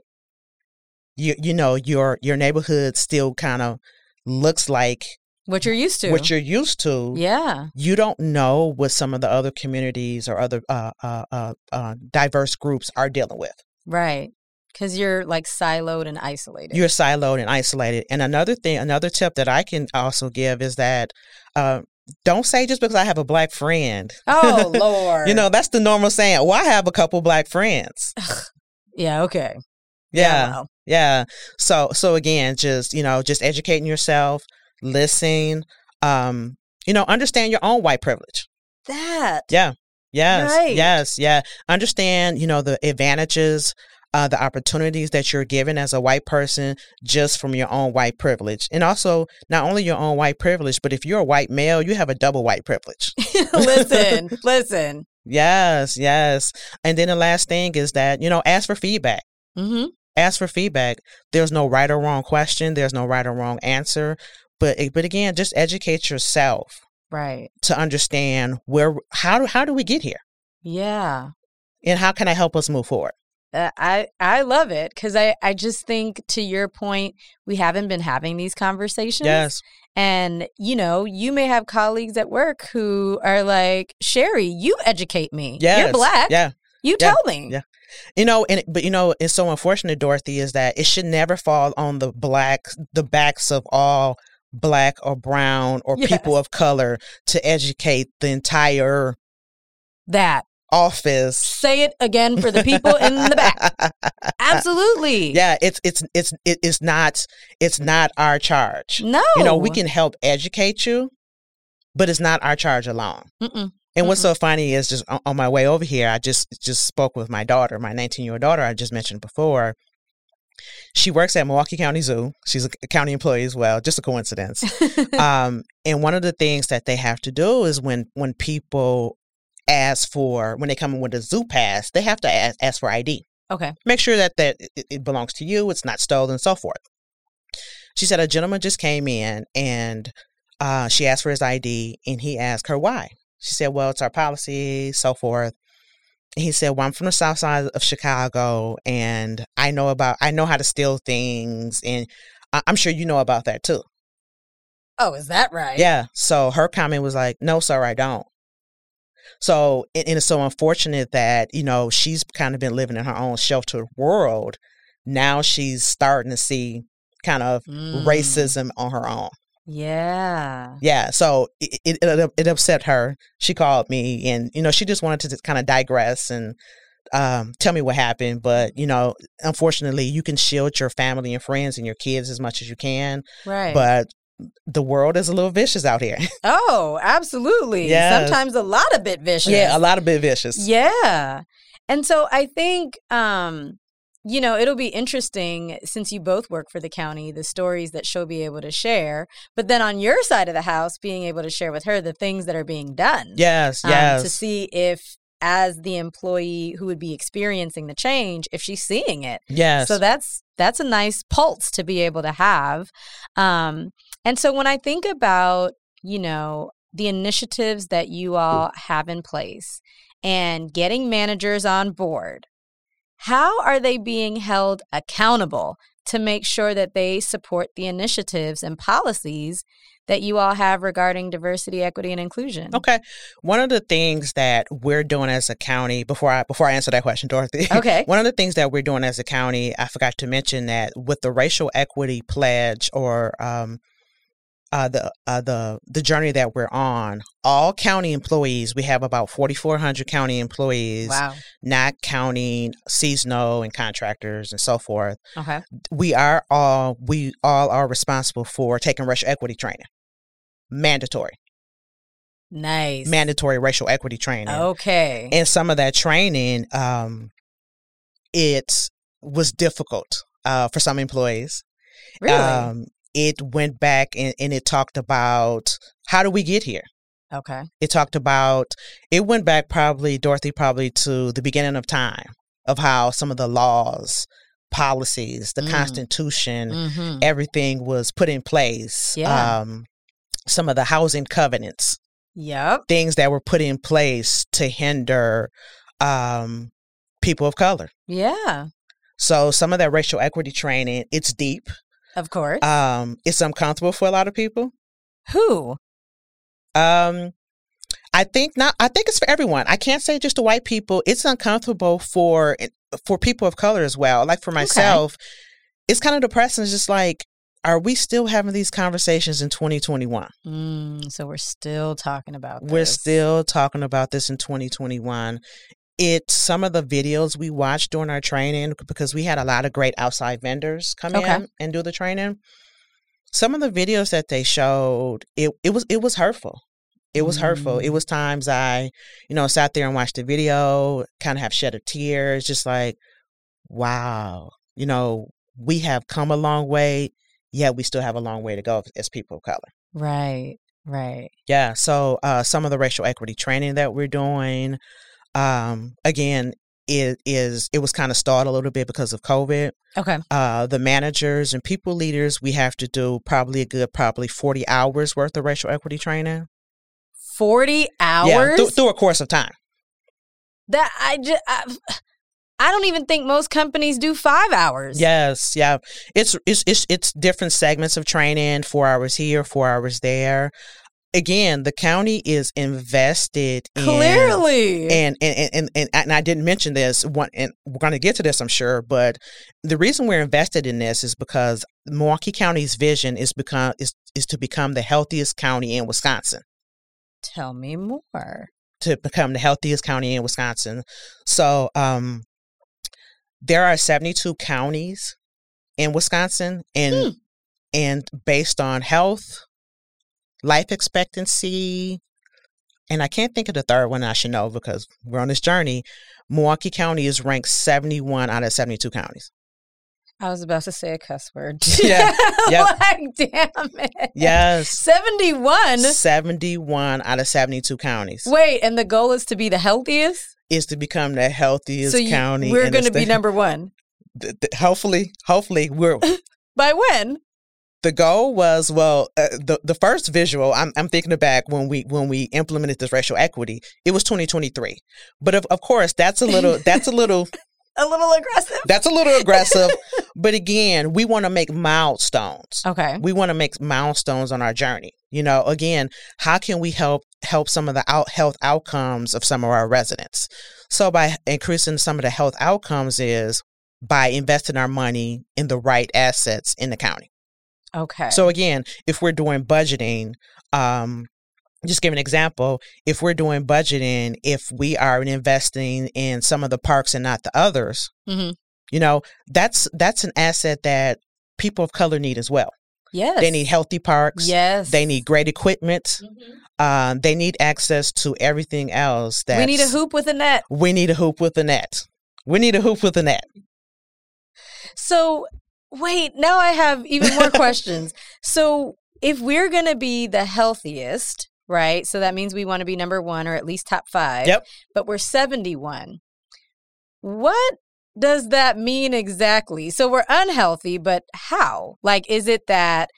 [1.16, 3.80] You you know your your neighborhood still kind of
[4.26, 5.06] looks like
[5.46, 6.12] What you're used to.
[6.12, 7.16] what you're used to.
[7.18, 7.68] yeah.
[7.74, 11.96] you don't know what some of the other communities or other uh, uh, uh, uh,
[12.12, 13.56] diverse groups are dealing with.
[13.88, 14.32] Right.
[14.72, 16.76] Because you're like siloed and isolated.
[16.76, 18.06] You're siloed and isolated.
[18.12, 21.12] And another thing, another tip that I can also give is that
[21.56, 21.82] uh,
[22.24, 24.12] don't say just because I have a black friend.
[24.28, 25.28] oh, Lord.
[25.28, 26.40] You know, that's the normal saying.
[26.46, 28.14] Well, I have a couple black friends.
[28.96, 29.56] Yeah, okay.
[30.12, 30.50] Yeah.
[30.50, 30.68] well.
[30.86, 31.26] Yeah.
[31.60, 34.44] So so again, just, you know, just educating yourself,
[34.82, 35.64] listen,
[36.02, 38.48] um, you know, understand your own white privilege.
[38.88, 39.42] That.
[39.52, 39.74] Yeah.
[40.14, 40.50] Yes.
[40.52, 40.76] Right.
[40.76, 41.20] Yes.
[41.20, 41.42] Yeah.
[41.68, 43.76] Understand, you know, the advantages,
[44.18, 48.18] uh, the opportunities that you're given as a white person just from your own white
[48.18, 48.68] privilege.
[48.72, 51.94] And also, not only your own white privilege, but if you're a white male, you
[51.94, 53.14] have a double white privilege.
[53.54, 55.06] listen, listen.
[55.24, 56.00] Yes.
[56.00, 56.52] Yes.
[56.84, 59.22] And then the last thing is that, you know, ask for feedback.
[59.56, 59.90] Mm-hmm.
[60.16, 60.98] Ask for feedback.
[61.32, 64.18] There's no right or wrong question, there's no right or wrong answer.
[64.60, 66.80] But, but again, just educate yourself
[67.12, 67.50] Right.
[67.62, 70.22] to understand where, how do, how do we get here?
[70.64, 71.30] Yeah.
[71.86, 73.12] And how can I help us move forward?
[73.54, 77.88] Uh, I I love it because I I just think to your point we haven't
[77.88, 79.26] been having these conversations.
[79.26, 79.62] Yes.
[79.96, 85.32] And you know you may have colleagues at work who are like Sherry, you educate
[85.34, 85.58] me.
[85.62, 85.80] Yes.
[85.80, 86.30] You're black.
[86.30, 86.52] Yeah.
[86.84, 87.12] You Yeah.
[87.12, 87.50] tell me.
[87.52, 87.62] Yeah.
[88.18, 91.38] You know, and but you know, it's so unfortunate, Dorothy, is that it should never
[91.38, 94.18] fall on the black the backs of all
[94.52, 96.10] black or brown or Yes.
[96.10, 99.16] people of color to educate the entire
[100.08, 101.38] That office.
[101.38, 103.94] say it again for the people in the back.
[104.40, 105.34] Absolutely.
[105.34, 107.26] yeah, it's it's it's it is not
[107.60, 109.02] it's not our charge.
[109.04, 109.24] No.
[109.36, 111.10] You know, we can help educate you,
[111.96, 113.24] but it's not our charge alone.
[113.42, 113.72] Mm-mm.
[113.96, 117.16] And what's so funny is just on, my way over here, I just just spoke
[117.16, 118.62] with my daughter, my 19 year old daughter.
[118.62, 119.74] I just mentioned before.
[120.96, 122.32] She works at Milwaukee County Zoo.
[122.46, 123.82] She's a a county employee as well.
[123.82, 124.64] Just a coincidence.
[125.20, 129.17] um, and one of the things that they have to do is when when people
[129.68, 132.80] ask for when they come in with a zoo pass, they have to ask, ask
[132.80, 133.26] for ID.
[133.52, 133.74] okay.
[133.86, 135.70] Make sure that that it, it belongs to you.
[135.70, 136.82] It's not stolen, and so forth.
[137.96, 140.12] She said a gentleman just came in and
[140.60, 143.10] uh, she asked for his ID, and he asked her why.
[143.40, 145.54] She said, "Well, it's our policy, so forth."
[146.36, 150.18] And he said, "Well, I'm from the South Side of Chicago, and I know about
[150.22, 152.08] I know how to steal things, and
[152.54, 153.84] I'm sure you know about that too."
[155.00, 155.78] Oh, is that right?
[155.78, 156.06] Yeah.
[156.14, 158.26] So her comment was like, "No, sir, I don't."
[159.40, 163.06] So and, and it's so unfortunate that you know she's kind of been living in
[163.06, 164.58] her own sheltered world.
[165.06, 166.84] Now she's starting to see
[167.24, 168.06] kind of Mm.
[168.06, 169.30] racism on her own.
[169.88, 170.76] Yeah.
[170.82, 173.16] Yeah, so it, it it it upset her.
[173.38, 176.56] She called me, and you know, she just wanted to kind of digress and
[177.14, 178.42] um, tell me what happened.
[178.42, 182.40] But you know, unfortunately, you can shield your family and friends and your kids as
[182.40, 183.74] much as you can, Right.
[183.74, 184.08] but
[184.66, 186.18] the world is a little vicious out here.
[186.44, 187.90] oh, absolutely.
[187.90, 188.30] Yes.
[188.30, 189.52] Sometimes a lot of bit vicious.
[189.52, 190.68] yeah, a lot of bit vicious.
[190.68, 191.42] Yeah.
[191.90, 193.80] And so I think um
[194.30, 198.06] you know, it'll be interesting since you both work for the county, the stories that
[198.06, 199.26] she'll be able to share.
[199.56, 202.12] But then on your side of the house, being able to share with her the
[202.12, 203.36] things that are being done.
[203.38, 204.24] Yes, um, yes.
[204.24, 209.24] To see if, as the employee who would be experiencing the change, if she's seeing
[209.24, 209.40] it.
[209.48, 209.88] yes.
[209.88, 212.90] So that's that's a nice pulse to be able to have.
[213.38, 213.92] Um,
[214.28, 215.72] and so when I think about,
[216.04, 219.80] you know, the initiatives that you all have in place
[220.22, 222.46] and getting managers on board,
[223.16, 228.78] how are they being held accountable to make sure that they support the initiatives and
[228.78, 229.64] policies
[230.08, 232.76] that you all have regarding diversity, equity, and inclusion?
[232.76, 233.00] Okay.
[233.44, 236.92] One of the things that we're doing as a county before I before I answer
[236.92, 237.68] that question, Dorothy.
[237.74, 238.04] Okay.
[238.08, 240.92] One of the things that we're doing as a county, I forgot to mention that
[240.98, 243.80] with the racial equity pledge or um
[244.72, 249.30] uh, the uh, the the journey that we're on, all county employees, we have about
[249.30, 251.34] forty four hundred county employees, Wow.
[251.62, 255.18] not counting seasonal and contractors and so forth.
[255.38, 255.62] Okay.
[255.92, 259.86] We are all we all are responsible for taking racial equity training,
[260.70, 261.34] mandatory
[262.50, 263.08] Nice.
[263.08, 264.50] mandatory racial equity training.
[264.54, 265.30] Okay.
[265.32, 267.30] And some of that training, um,
[268.34, 268.90] it
[269.22, 271.64] was difficult uh, for some employees.
[272.22, 272.36] really?
[272.38, 272.86] Um,
[273.26, 275.78] it went back and, and it talked about
[276.08, 276.84] how do we get here?
[277.34, 277.64] okay.
[277.82, 278.68] It talked about,
[279.12, 282.30] it went back probably, Dorothy, probably to the beginning of time
[282.66, 284.26] of how some of the laws,
[284.72, 285.72] policies, the Mm.
[285.72, 287.18] Constitution, Mm-hmm.
[287.22, 289.14] everything was put in place.
[289.18, 289.60] Yeah.
[289.60, 289.84] Um,
[290.48, 291.98] some of the housing covenants
[292.36, 292.82] Yep.
[292.88, 295.50] things that were put in place to hinder
[296.00, 296.70] um,
[297.22, 297.90] people of color.
[298.08, 298.68] Yeah.
[299.18, 301.68] So some of that racial equity training, it's deep.
[302.18, 302.64] Of course.
[302.64, 304.72] Um, it's uncomfortable for a lot of people.
[305.32, 305.78] Who?
[306.74, 307.32] Um,
[308.12, 308.74] I think not.
[308.80, 309.66] I think it's for everyone.
[309.68, 311.04] I can't say just the white people.
[311.06, 312.58] It's uncomfortable for
[313.06, 314.26] for people of color as well.
[314.26, 315.16] Like for myself,
[315.88, 316.64] it's kind of depressing.
[316.64, 317.24] It's just like,
[317.64, 320.30] are we still having these conversations in 2021?
[320.46, 325.40] Mm, so we're still talking about We're still talking about this in 2021.
[325.98, 329.66] It some of the videos we watched during our training because we had a lot
[329.66, 331.36] of great outside vendors come Okay.
[331.36, 332.38] in and do the training.
[333.32, 336.62] Some of the videos that they showed, it it was it was hurtful.
[337.14, 337.80] It was hurtful.
[337.80, 337.94] It Mm.
[337.94, 338.92] was times I,
[339.28, 342.36] you know, sat there and watched the video, kind of have shed a tear.
[342.36, 342.96] It's just like,
[343.70, 347.10] wow, you know, we have come a long way,
[347.52, 349.70] yet we still have a long way to go as people of color.
[349.94, 350.58] Right.
[350.86, 351.30] Right.
[351.48, 351.74] Yeah.
[351.74, 354.78] So uh, some of the racial equity training that we're doing,
[355.38, 356.54] um, again,
[356.88, 359.72] it is it was kind of stalled a little bit because of COVID.
[359.96, 360.18] Okay.
[360.32, 364.68] Uh, the managers and people leaders, we have to do probably a good probably forty
[364.68, 366.48] hours worth of racial equity training.
[367.36, 368.30] Forty hours.
[368.30, 369.52] Yeah, through, through a course of time.
[370.70, 371.44] that I just.
[371.48, 371.64] I,
[372.60, 375.00] I don't even think most companies do five hours.
[375.00, 375.78] Yes, yeah.
[376.16, 378.64] It's it's it's it's different segments of training.
[378.64, 380.50] Four hours here, four hours there.
[381.18, 384.88] Again, the county is invested in Clearly.
[384.90, 388.16] and and and and, and I didn't mention this one, and we're going to get
[388.18, 388.82] to this, I'm sure.
[388.82, 389.18] But
[389.64, 394.26] the reason we're invested in this is because Milwaukee County's vision is become is is
[394.28, 396.42] to become the healthiest county in Wisconsin.
[397.24, 398.48] Tell me more.
[398.82, 400.84] To become the healthiest county in Wisconsin,
[401.26, 402.22] so um,
[403.42, 405.16] there are 72 counties
[405.78, 407.10] in Wisconsin, and Hmm.
[407.74, 409.40] and based on health,
[410.44, 412.00] life expectancy,
[412.90, 415.42] and I can't think of the third one I should know because we're on this
[415.42, 415.84] journey.
[416.30, 419.32] Milwaukee County is ranked 71 out of 72 counties.
[420.20, 421.58] I was about to say a cuss word.
[421.84, 422.12] Yeah.
[422.50, 422.80] Yep.
[422.80, 424.12] like, damn it.
[424.16, 424.70] Yes.
[424.70, 425.80] 71.
[425.80, 430.36] 71 out of 72 counties Wait, and the goal is to be the healthiest?
[430.50, 432.52] is to become the healthiest so you, county.
[432.52, 433.72] we're going to be number one.
[434.20, 436.00] Th- th- hopefully, hopefully, we're
[436.56, 437.18] By when?
[437.88, 441.84] The goal was well uh, the the first visual I'm I'm thinking back when we
[441.88, 444.78] when we implemented this racial equity it was 2023
[445.22, 447.30] but of, of course that's a little that's a little
[447.78, 448.58] A little aggressive.
[448.66, 449.70] that's a little aggressive.
[450.20, 452.64] But again we want to make milestones.
[452.66, 452.98] Okay.
[453.00, 454.92] we want to make milestones on our journey.
[455.12, 459.24] You know again how can we help help some of the out health outcomes of
[459.24, 460.28] some of our residents?
[460.70, 463.44] So by increasing some of the health outcomes is
[463.82, 467.12] by investing our money in the right assets in the county
[467.76, 468.10] Okay.
[468.10, 470.14] So again, if we're doing budgeting,
[470.54, 471.06] um,
[471.66, 472.62] just give an example.
[472.86, 477.24] If we're doing budgeting, if we are investing in some of the parks and not
[477.24, 478.34] the others, Mhm.
[478.72, 481.00] you know, that's that's an asset that
[481.38, 482.52] people of color need as well.
[482.94, 483.20] yes.
[483.20, 484.28] They need healthy parks.
[484.28, 484.70] Yes.
[484.72, 486.00] They need great equipment.
[486.02, 486.64] Mhm.
[486.64, 489.24] Um, they need access to everything else.
[489.26, 490.44] That We need a hoop with a net.
[490.50, 491.84] We need a hoop with a net.
[492.26, 493.26] We need a hoop with a net.
[494.76, 495.28] So,
[495.72, 497.94] wait, now I have even more questions.
[498.22, 501.86] So, if we're going to be the healthiest, right?
[501.86, 504.28] So that means we want to be number 1 or at least top 5.
[504.28, 504.46] Yep.
[504.74, 506.00] But we're 71.
[507.02, 507.56] What
[507.98, 509.70] does that mean exactly?
[509.70, 511.78] So we're unhealthy, but how?
[511.82, 512.90] Like is it that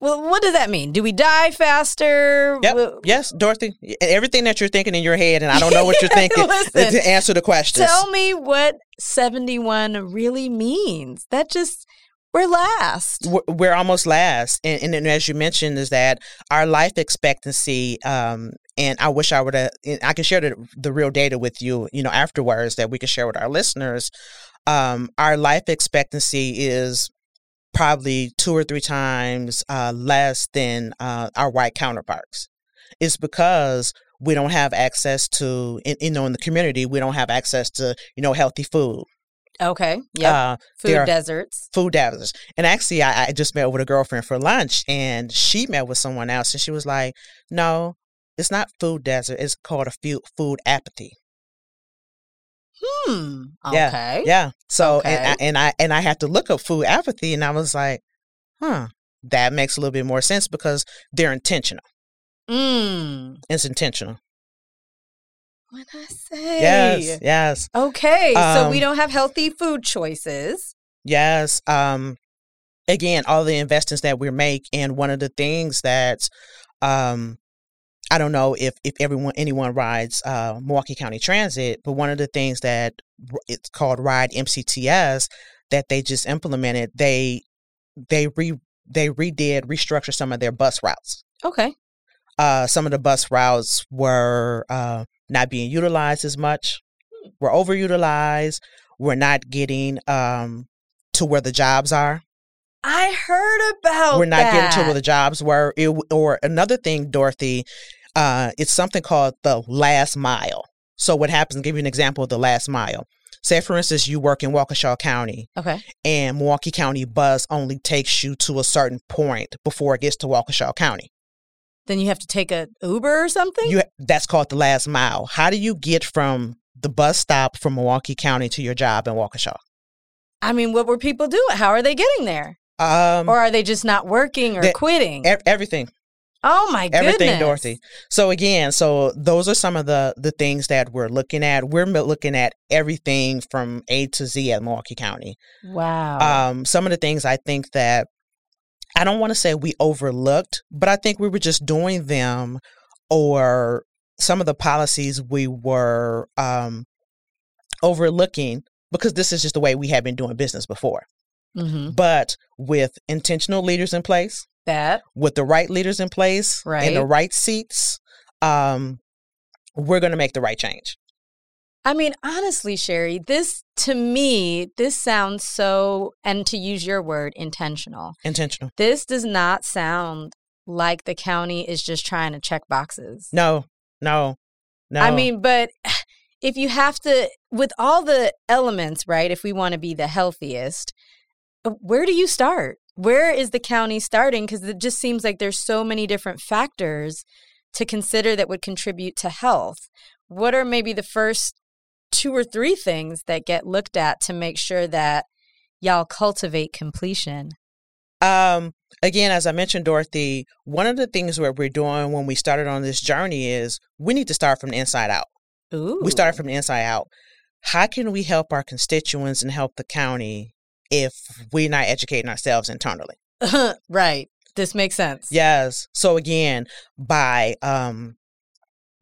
[0.00, 0.92] well, what does that mean?
[0.92, 2.56] Do we die faster?
[2.62, 3.00] Yep.
[3.04, 3.72] Yes, Dorothy.
[4.00, 6.46] Everything that you're thinking in your head, and I don't know what you're thinking uh,
[6.46, 6.92] Listen.
[6.92, 7.84] to answer the questions.
[7.84, 11.26] Tell me what 71 really means.
[11.32, 11.87] That just
[12.34, 13.26] we're last.
[13.26, 16.18] We're- We're almost last, and, and then as you mentioned, is that
[16.50, 17.98] our life expectancy.
[18.04, 19.70] Um, and I wish I would have.
[20.02, 21.88] I can share the the real data with you.
[21.92, 24.10] You know, afterwards that we can share with our listeners.
[24.66, 27.08] Um, our life expectancy is
[27.72, 32.48] probably two or three times uh, less than uh, our white counterparts.
[33.00, 37.14] It's because we don't have access to, in, you know, in the community, we don't
[37.14, 39.04] have access to, you know, healthy food.
[39.60, 40.00] Okay.
[40.14, 40.52] Yeah.
[40.52, 41.68] Uh, Food deserts.
[41.72, 42.32] food deserts.
[42.56, 45.98] And actually, I, I just met with a girlfriend for lunch, and she met with
[45.98, 47.14] someone else, and she was like,
[47.50, 47.96] "No,
[48.36, 49.38] it's not food desert.
[49.40, 51.10] It's called a food food apartheid."
[52.80, 53.42] Hmm.
[53.72, 54.22] Yeah, Okay.
[54.26, 54.50] Yeah.
[54.68, 57.50] So and I, and I and I had to look up food apartheid, and I
[57.50, 58.00] was like,
[58.60, 58.88] "Huh,
[59.24, 61.82] that makes a little bit more sense because they're intentional.
[62.48, 63.38] Mm.
[63.48, 64.18] It's intentional."
[65.70, 66.60] What I say?
[66.60, 67.18] Yes.
[67.20, 67.68] Yes.
[67.74, 68.32] Okay.
[68.34, 70.74] so we Um, don't have healthy food choices.
[71.04, 71.60] Yes.
[71.66, 72.16] Um
[72.86, 76.28] again, all the investments that we make and one of the things that
[76.80, 77.38] um
[78.10, 82.18] I don't know if if everyone anyone rides uh Milwaukee County Transit, but one of
[82.18, 82.94] the things that
[83.46, 85.28] it's called Ride MCTS
[85.70, 87.42] that they just implemented, they
[88.08, 88.54] they re
[88.86, 91.24] they redid restructure some of their bus routes.
[91.44, 91.74] Okay.
[92.38, 96.80] Uh some of the bus routes were uh not being utilized as much.
[97.40, 98.60] We're overutilized.
[98.98, 100.66] We're not getting um
[101.14, 102.22] to where the jobs are.
[102.84, 105.74] I heard about We're not getting to where the jobs were.
[105.76, 107.64] It, or another thing, Dorothy,
[108.14, 110.64] uh, it's something called the last mile.
[110.96, 111.56] So what happens?
[111.56, 113.04] I'll give you an example of the last mile.
[113.42, 115.80] Say, for instance, you work in Waukesha County, Okay.
[116.04, 120.26] and Milwaukee County bus only takes you to a certain point before it gets to
[120.26, 121.10] Waukesha County.
[121.88, 123.68] Then you have to take a Uber or something?
[123.68, 125.26] You that's called the last mile.
[125.26, 129.14] How do you get from the bus stop from Milwaukee County to your job in
[129.14, 129.56] Waukesha?
[130.40, 131.56] I mean, what were people doing?
[131.56, 132.58] How are they getting there?
[132.78, 135.24] Um, Or are they just not working or quitting?
[135.26, 135.88] e- everything.
[136.44, 137.14] oh my goodness.
[137.16, 141.42] everything dorothy so again so those are some of the the things that we're looking
[141.42, 146.50] at we're looking at everything from a to z at milwaukee county Wow.
[146.50, 148.06] um some of the things i think that
[148.98, 152.58] i don't want to say we overlooked but i think we were just doing them
[153.10, 153.84] or
[154.18, 156.84] some of the policies we were um
[157.82, 161.02] overlooking because this is just the way we have been doing business before
[161.56, 165.02] hmm but with intentional leaders in place That.
[165.14, 167.08] with the right leaders in place in the Right.
[167.08, 167.98] right seats,
[168.42, 168.98] um,
[169.74, 170.96] we're going to make the right change.
[171.88, 177.32] I mean, honestly, Sherry, this to me, this sounds so, and to use your word,
[177.34, 178.12] intentional.
[178.22, 178.70] Intentional.
[178.76, 180.34] This does not sound
[180.66, 183.30] like the county is just trying to check boxes.
[183.32, 183.64] No,
[184.02, 184.36] no,
[184.90, 185.00] no.
[185.00, 185.70] I mean, but
[186.42, 189.30] if you have to, with all the elements, right?
[189.30, 190.92] If we want to be the healthiest,
[191.64, 192.76] uh, where do you start?
[192.96, 194.44] Where is the county starting?
[194.44, 197.24] Because it just seems like there's so many different factors
[197.72, 199.88] to consider that would contribute to health.
[200.26, 201.54] What are maybe the first
[202.10, 205.26] two or three things that get looked at to make sure that
[205.80, 207.50] y'all cultivate completion?
[208.20, 212.34] um, again, as I mentioned, Dorothy, one of the things that we're doing when we
[212.34, 215.26] started on this journey is we need to start from the inside out.
[215.74, 216.00] Ooh.
[216.02, 217.08] We started from the inside out.
[217.60, 220.54] How can we help our constituents and help the county
[220.90, 221.12] if
[221.52, 223.16] we're not educating ourselves internally?
[223.88, 224.28] right.
[224.56, 225.28] This makes sense.
[225.30, 225.86] Yes.
[225.92, 228.16] So again, by um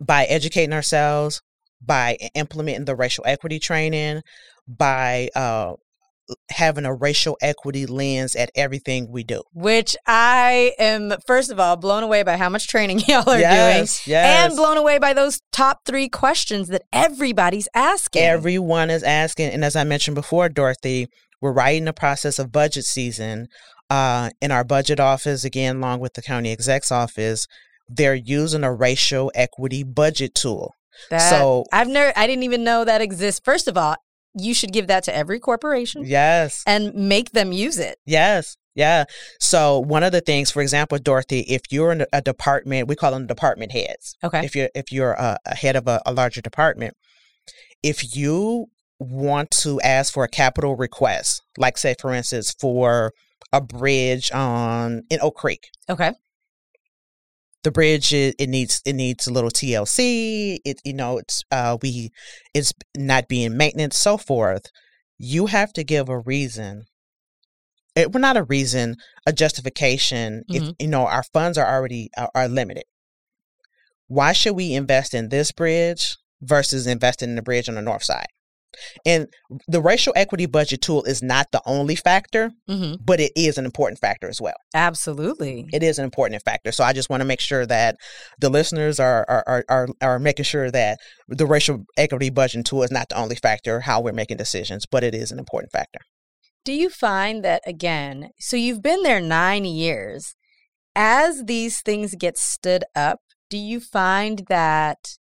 [0.00, 1.40] by educating ourselves,
[1.80, 4.22] by implementing the racial equity training,
[4.66, 5.74] by uh
[6.50, 9.42] having a racial equity lens at everything we do.
[9.52, 13.42] Which I am, first of all, blown away by how much training y'all are doing.
[13.42, 14.44] yes, yes.
[14.48, 18.22] And blown away by those top three questions that everybody's asking.
[18.22, 21.06] Everyone is asking, and as I mentioned before, Dorothy,
[21.40, 23.46] we're right in the process of budget season.
[23.88, 27.46] uh, in our budget office, again, along with the county exec's office,
[27.88, 30.74] they're using a racial equity budget tool.
[31.10, 33.40] That, so I've never, I didn't even know that exists.
[33.44, 33.96] First of all,
[34.38, 36.04] you should give that to every corporation.
[36.04, 36.62] Yes.
[36.66, 37.98] And make them use it.
[38.04, 38.56] Yes.
[38.74, 39.04] Yeah.
[39.40, 43.10] So one of the things, for example, Dorothy, if you're in a department, we call
[43.10, 44.16] them department heads.
[44.22, 44.44] Okay.
[44.44, 46.94] If you're if you're a, a head of a, a larger department,
[47.82, 48.66] if you
[48.98, 53.12] want to ask for a capital request, like say for instance for
[53.52, 55.68] a bridge on in Oak Creek.
[55.88, 56.12] Okay.
[57.66, 60.60] The bridge it, it needs it needs a little TLC.
[60.64, 62.12] It you know it's uh we
[62.54, 64.66] it's not being maintenance so forth.
[65.18, 66.84] You have to give a reason
[67.96, 68.94] it, well, not a reason,
[69.26, 70.44] a justification.
[70.48, 70.54] Mhm.
[70.54, 72.84] If you know our funds are already are limited,
[74.06, 78.04] why should we invest in this bridge versus investing in the bridge on the north
[78.04, 78.28] side?
[79.04, 79.26] And
[79.68, 83.64] the racial equity budget tool is not the only factor, hmm but it is an
[83.64, 84.56] important factor as well.
[84.74, 85.66] Absolutely.
[85.72, 86.72] It is an important factor.
[86.72, 87.96] So I just want to make sure that
[88.38, 90.98] the listeners are are, are are are making sure that
[91.28, 95.04] the racial equity budget tool is not the only factor how we're making decisions, but
[95.04, 96.00] it is an important factor.
[96.64, 98.30] Do you find that again?
[98.40, 100.34] So you've been there nine years.
[100.96, 105.16] As these things get stood up, do you find that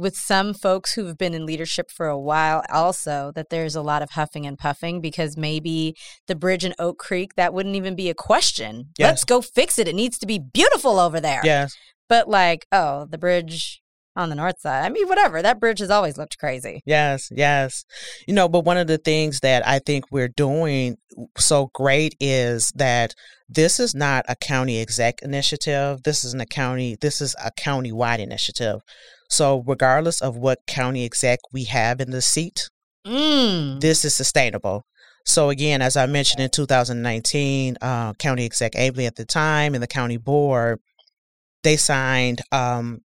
[0.00, 4.02] with some folks who've been in leadership for a while also that there's a lot
[4.02, 5.94] of huffing and puffing because maybe
[6.26, 8.88] the bridge in Oak Creek that wouldn't even be a question.
[8.98, 9.10] Yes.
[9.10, 9.88] Let's go fix it.
[9.88, 11.40] It needs to be beautiful over there.
[11.44, 11.76] Yes.
[12.08, 13.80] But like, oh, the bridge
[14.16, 14.84] on the north side.
[14.84, 15.42] I mean, whatever.
[15.42, 16.82] That bridge has always looked crazy.
[16.84, 17.84] Yes, yes.
[18.26, 20.96] You know, but one of the things that I think we're doing
[21.36, 23.14] so great is that
[23.48, 26.02] this is not a county exec initiative.
[26.02, 28.80] This isn't a county this is a county wide initiative.
[29.30, 32.68] So regardless of what county exec we have in the seat,
[33.06, 33.80] Mm.
[33.80, 34.84] this is sustainable.
[35.24, 39.82] So again, as I mentioned in 2019, uh, County Exec Abele at the time and
[39.82, 40.80] the county board,
[41.62, 43.00] they signed um,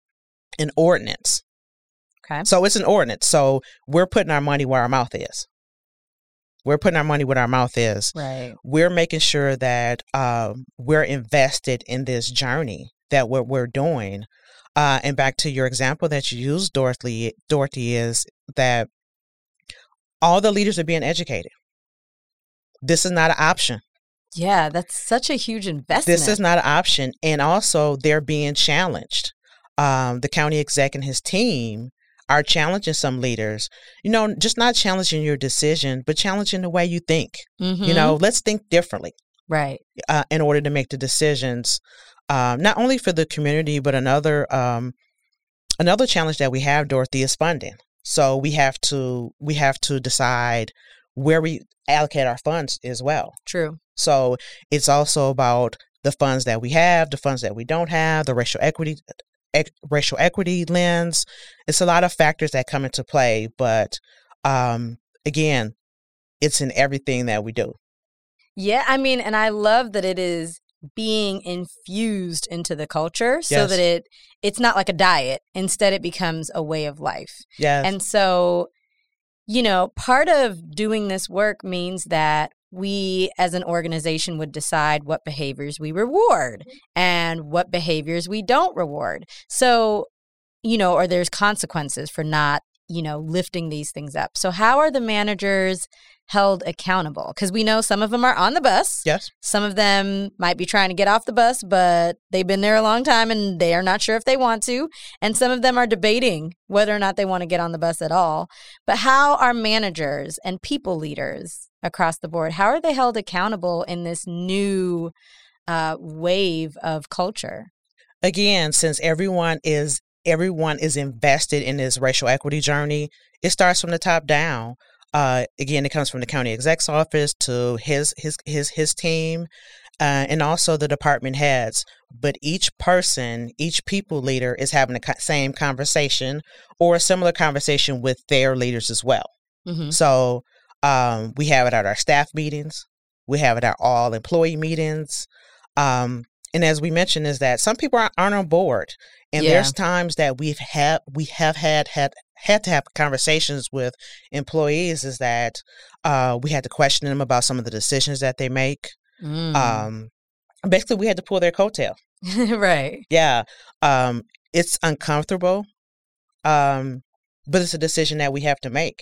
[0.58, 1.42] an ordinance
[2.24, 2.42] Okay.
[2.44, 3.26] so it's an ordinance.
[3.26, 5.46] So we're putting our money where our mouth is.
[6.64, 8.12] We're putting our money where our mouth is.
[8.14, 8.54] Right.
[8.62, 14.24] We're making sure that um, we're invested in this journey that what we're doing.
[14.74, 18.24] Uh, and back to your example that you used, Dorothy, Dorothy, is
[18.56, 18.88] that
[20.22, 21.52] all the leaders are being educated.
[22.80, 23.80] This is not an option.
[24.34, 26.06] Yeah, that's such a huge investment.
[26.06, 27.12] This is not an option.
[27.22, 29.32] And also, they're being challenged.
[29.76, 31.90] Um, the county exec and his team
[32.28, 33.68] are challenging some leaders,
[34.02, 37.32] you know, just not challenging your decision, but challenging the way you think.
[37.58, 37.94] You Mhm.
[37.94, 39.12] know, let's think differently
[39.48, 39.80] right.
[40.08, 41.80] uh, in order to make the decisions,
[42.28, 44.92] um, not only for the community, but another um,
[45.78, 47.76] another challenge that we have, Dorothy, is funding.
[48.02, 50.72] So we have to we have to decide
[51.14, 53.34] where we allocate our funds as well.
[53.46, 53.78] True.
[53.96, 54.36] So
[54.70, 58.34] it's also about the funds that we have, the funds that we don't have, the
[58.34, 58.96] racial equity
[59.54, 61.26] ec- racial equity lens.
[61.66, 63.98] It's a lot of factors that come into play, but
[64.44, 65.74] um, again,
[66.40, 67.74] it's in everything that we do.
[68.56, 70.60] Yeah, I mean, and I love that it is
[70.94, 73.70] being infused into the culture so Yes.
[73.70, 74.04] that it
[74.42, 75.40] it's not like a diet.
[75.54, 77.42] Instead it becomes a way of life.
[77.58, 77.86] Yes.
[77.86, 78.68] And so,
[79.46, 85.04] you know, part of doing this work means that we as an organization would decide
[85.04, 86.78] what behaviors we reward mm-hmm.
[86.96, 89.26] and what behaviors we don't reward.
[89.48, 90.06] So,
[90.62, 94.32] you know, or there's consequences for not, you know, lifting these things up.
[94.36, 95.86] So, how are the managers
[96.32, 97.32] held accountable?
[97.34, 99.02] Because we know some of them are on the bus.
[99.04, 99.30] yes.
[99.40, 102.76] Some of them might be trying to get off the bus, but they've been there
[102.76, 104.88] a long time and they are not sure if they want to.
[105.20, 107.78] And some of them are debating whether or not they want to get on the
[107.78, 108.48] bus at all.
[108.86, 113.82] But how are managers and people leaders across the board, how are they held accountable
[113.84, 115.10] in this new
[115.66, 117.66] uh, wave of culture?
[118.22, 123.10] Again, since everyone is everyone is invested in this racial equity journey,
[123.42, 124.76] it starts from the top down.
[125.14, 129.46] Uh, again, it comes from the county exec's office to his his his his team,
[130.00, 131.84] uh, and also the department heads.
[132.10, 136.40] But each person, each people leader, is having the same conversation
[136.78, 139.26] or a similar conversation with their leaders as well.
[139.66, 139.90] Mm-hmm.
[139.90, 140.42] So
[140.82, 142.84] um, we have it at our staff meetings.
[143.26, 145.26] We have it at all employee meetings.
[145.76, 148.88] Um, and as we mentioned, is that some people aren't, aren't on board,
[149.32, 149.52] and Yeah.
[149.52, 152.12] there's times that we've had we have had had
[152.42, 153.94] had to have conversations with
[154.30, 155.04] employees.
[155.04, 155.56] Is that
[156.04, 158.88] uh, we had to question them about some of the decisions that they make.
[159.22, 159.54] Mm.
[159.54, 160.08] Um,
[160.68, 161.94] basically, we had to pull their coattail.
[162.36, 163.04] right.
[163.10, 163.42] Yeah,
[163.80, 164.22] um,
[164.52, 165.64] it's uncomfortable,
[166.44, 167.02] um,
[167.46, 169.00] but it's a decision that we have to make.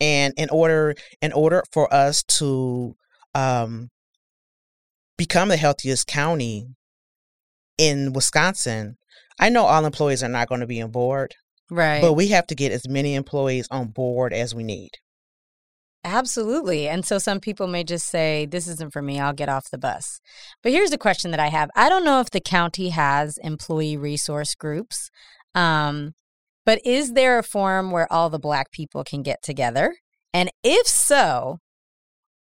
[0.00, 2.94] And in order, in order for us to
[3.34, 3.88] um,
[5.16, 6.68] become the healthiest county
[7.76, 8.96] in Wisconsin,
[9.40, 11.34] I know all employees are not going to be on board,
[11.70, 12.00] Right.
[12.00, 14.90] but we have to get as many employees on board as we need.
[16.04, 16.88] Absolutely.
[16.88, 19.78] And so some people may just say, this isn't for me, I'll get off the
[19.78, 20.20] bus.
[20.62, 23.96] But here's the question that I have I don't know if the county has employee
[23.96, 25.10] resource groups,
[25.54, 26.14] um,
[26.64, 29.96] but is there a forum where all the Black people can get together?
[30.32, 31.58] And if so,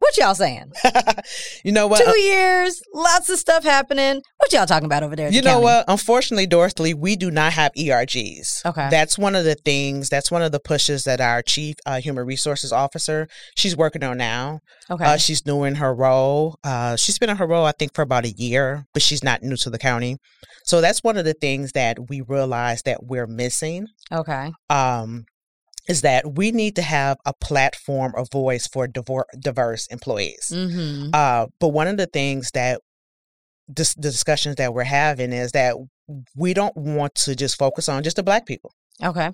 [0.02, 0.72] what y'all saying?
[1.64, 2.04] you know what?
[2.04, 4.22] Two years, lots of stuff happening.
[4.38, 5.32] What y'all talking about over there?
[5.32, 5.64] You the know county?
[5.64, 5.86] what?
[5.88, 8.66] Unfortunately, Dorothy, we do not have ERGs.
[8.66, 8.90] Okay.
[8.90, 12.26] That's one of the things, that's one of the pushes that our chief uh, human
[12.26, 14.60] resources officer, she's working on now.
[14.90, 15.06] Okay.
[15.06, 16.58] Uh, she's doing her role.
[16.64, 19.44] Uh, she's been in her role, I think, for about a year, but she's not
[19.44, 20.18] new to the county.
[20.66, 23.88] So that's one of the things that we realize that we're missing.
[24.12, 24.52] okay.
[24.70, 25.26] Um,
[25.88, 30.52] is that we need to have a platform, a voice for divor- diverse employees.
[30.54, 31.10] Mm-hmm.
[31.14, 32.82] Uh, but one of the things that
[33.74, 35.76] dis- the discussions that we're having is that
[36.36, 38.74] we don't want to just focus on just the black people.
[39.04, 39.32] Okay.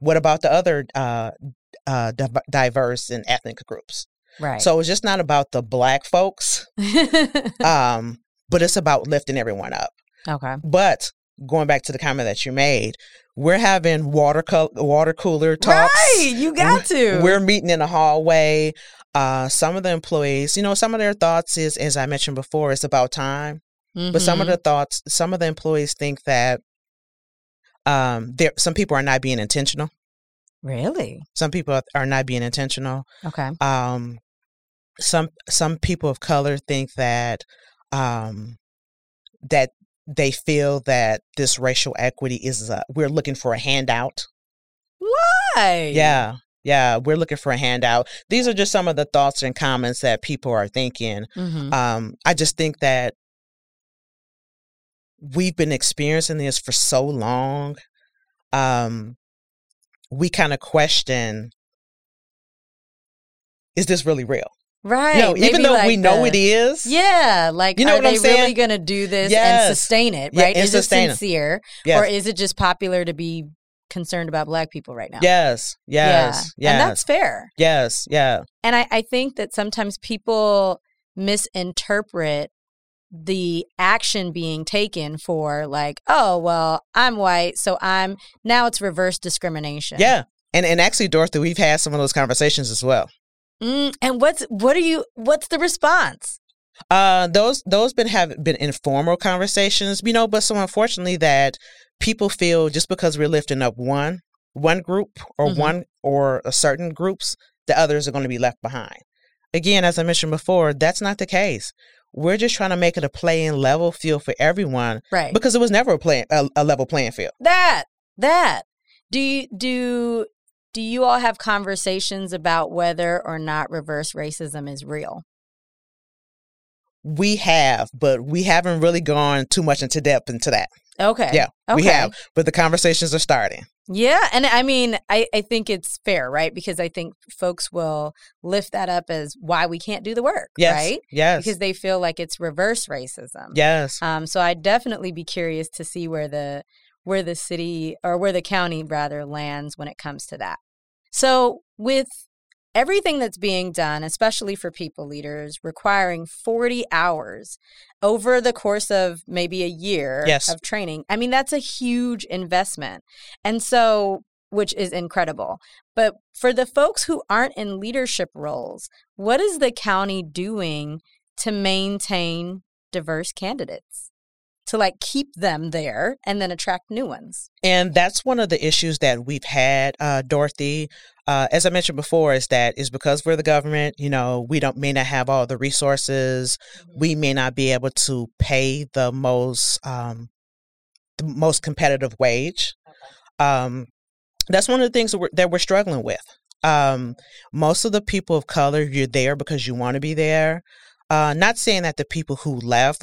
[0.00, 1.32] What about the other uh,
[1.86, 4.06] uh, div- diverse and ethnic groups?
[4.38, 4.62] Right.
[4.62, 6.66] So it's just not about the black folks,
[7.64, 9.90] um, but it's about lifting everyone up.
[10.26, 10.56] okay.
[10.64, 11.10] But
[11.46, 12.94] going back to the comment that you made,
[13.40, 15.94] we're having water col- water cooler talks.
[15.94, 16.32] Right.
[16.36, 17.20] You got to.
[17.22, 18.72] We're meeting in a hallway.
[19.14, 22.34] Uh, some of the employees, you know, some of their thoughts is, as I mentioned
[22.36, 23.60] before, it's about time.
[23.94, 24.50] But some of Mhm.
[24.50, 26.60] the thoughts, some of the employees think that
[27.86, 29.88] um, there, some people are not being intentional.
[30.62, 33.04] really Some people are not being intentional.
[33.24, 33.50] okay.
[33.60, 34.18] Um,
[35.00, 37.40] some some people of color think that
[37.92, 38.58] um,
[39.50, 39.70] that
[40.06, 44.26] they feel that this racial equity is a, we're looking for a handout.
[44.98, 45.92] Why?
[45.94, 48.08] Yeah, yeah, we're looking for a handout.
[48.28, 51.26] These are just some of the thoughts and comments that people are thinking.
[51.36, 51.72] Mm-hmm.
[51.72, 53.14] Um, I just think that
[55.20, 57.76] we've been experiencing this for so long.
[58.52, 59.16] Um,
[60.10, 61.50] we kind of question:
[63.76, 64.50] Is this really real?
[64.82, 65.16] Right.
[65.16, 66.86] You know, even though like we know it is.
[66.86, 69.68] Yeah, like You know are what I'm they really going to do this Yes.
[69.68, 70.32] and sustain it?
[70.32, 70.56] Yeah, Right?
[70.56, 70.82] and is it.
[70.84, 72.00] sincere, Yes.
[72.00, 73.44] or is it just popular to be
[73.90, 75.18] concerned about Black people right now?
[75.20, 75.76] yes.
[75.86, 76.52] Yes.
[76.56, 76.70] yeah.
[76.70, 76.72] Yes.
[76.72, 77.50] and that's fair.
[77.58, 78.06] yes.
[78.10, 78.42] Yeah.
[78.62, 80.80] And I, I think that sometimes people
[81.16, 82.50] misinterpret
[83.12, 89.18] the action being taken for like, oh well, I'm white, so I'm now it's reverse
[89.18, 89.98] discrimination.
[90.00, 90.24] Yeah.
[90.52, 93.08] And and actually, Dorothy, we've had some of those conversations as well.
[93.62, 95.04] Mm, and what's what are you?
[95.14, 96.40] What's the response?
[96.90, 101.56] Uh, those those been have been informal conversations, you know, but so unfortunately that
[102.00, 104.20] people feel just because we're lifting up one
[104.54, 105.58] one group or Mhm.
[105.58, 107.36] one or a certain groups,
[107.66, 109.02] the others are going to be left behind.
[109.52, 111.72] Again, as I mentioned before, that's not the case.
[112.12, 115.32] We're just trying to make it a playing level field for everyone Right.
[115.34, 117.32] because it was never a play a, a level playing field.
[117.40, 117.84] that
[118.16, 118.62] that
[119.12, 120.26] do you do
[120.72, 125.22] do you all have conversations about whether or not reverse racism is real?
[127.02, 130.68] We have, but we haven't really gone too much into depth into that.
[131.00, 131.30] Okay.
[131.32, 133.64] Yeah, we have, but the conversations are starting.
[133.88, 136.54] Yeah, and I mean, I, I think it's fair, right?
[136.54, 138.12] Because I think folks will
[138.42, 141.00] lift that up as why we can't do the work, Yes, right?
[141.10, 143.48] yes, Because they feel like it's reverse racism.
[143.54, 144.00] yes.
[144.02, 146.64] Um, so I'd definitely be curious to see where the
[147.04, 150.58] where the city or where the county rather lands when it comes to that.
[151.10, 152.08] So with
[152.74, 157.58] everything that's being done, especially for people leaders, requiring 40 hours
[158.02, 160.48] over the course of maybe a year Yes.
[160.48, 161.04] of training.
[161.08, 163.02] I mean, that's a huge investment.
[163.42, 165.60] And so which is incredible.
[165.94, 171.00] But for the folks who aren't in leadership roles, what is the county doing
[171.38, 174.10] to maintain diverse candidates?
[174.70, 177.50] To like keep them there and then attract new ones.
[177.62, 180.88] And that's one of the issues that we've had, uh, Dorothy.
[181.26, 183.96] Uh, as I mentioned before, is that is because we're the government.
[183.98, 186.56] You know, we don't may not have all the resources.
[186.96, 190.28] We may not be able to pay the most um,
[191.18, 192.74] the most competitive wage.
[193.38, 193.86] Um,
[194.48, 196.24] that's one of the things that we're, that we're struggling with.
[196.62, 197.16] Um,
[197.52, 200.62] most of the people of color, you're there because you want to be there.
[201.08, 203.02] Uh, not saying that the people who left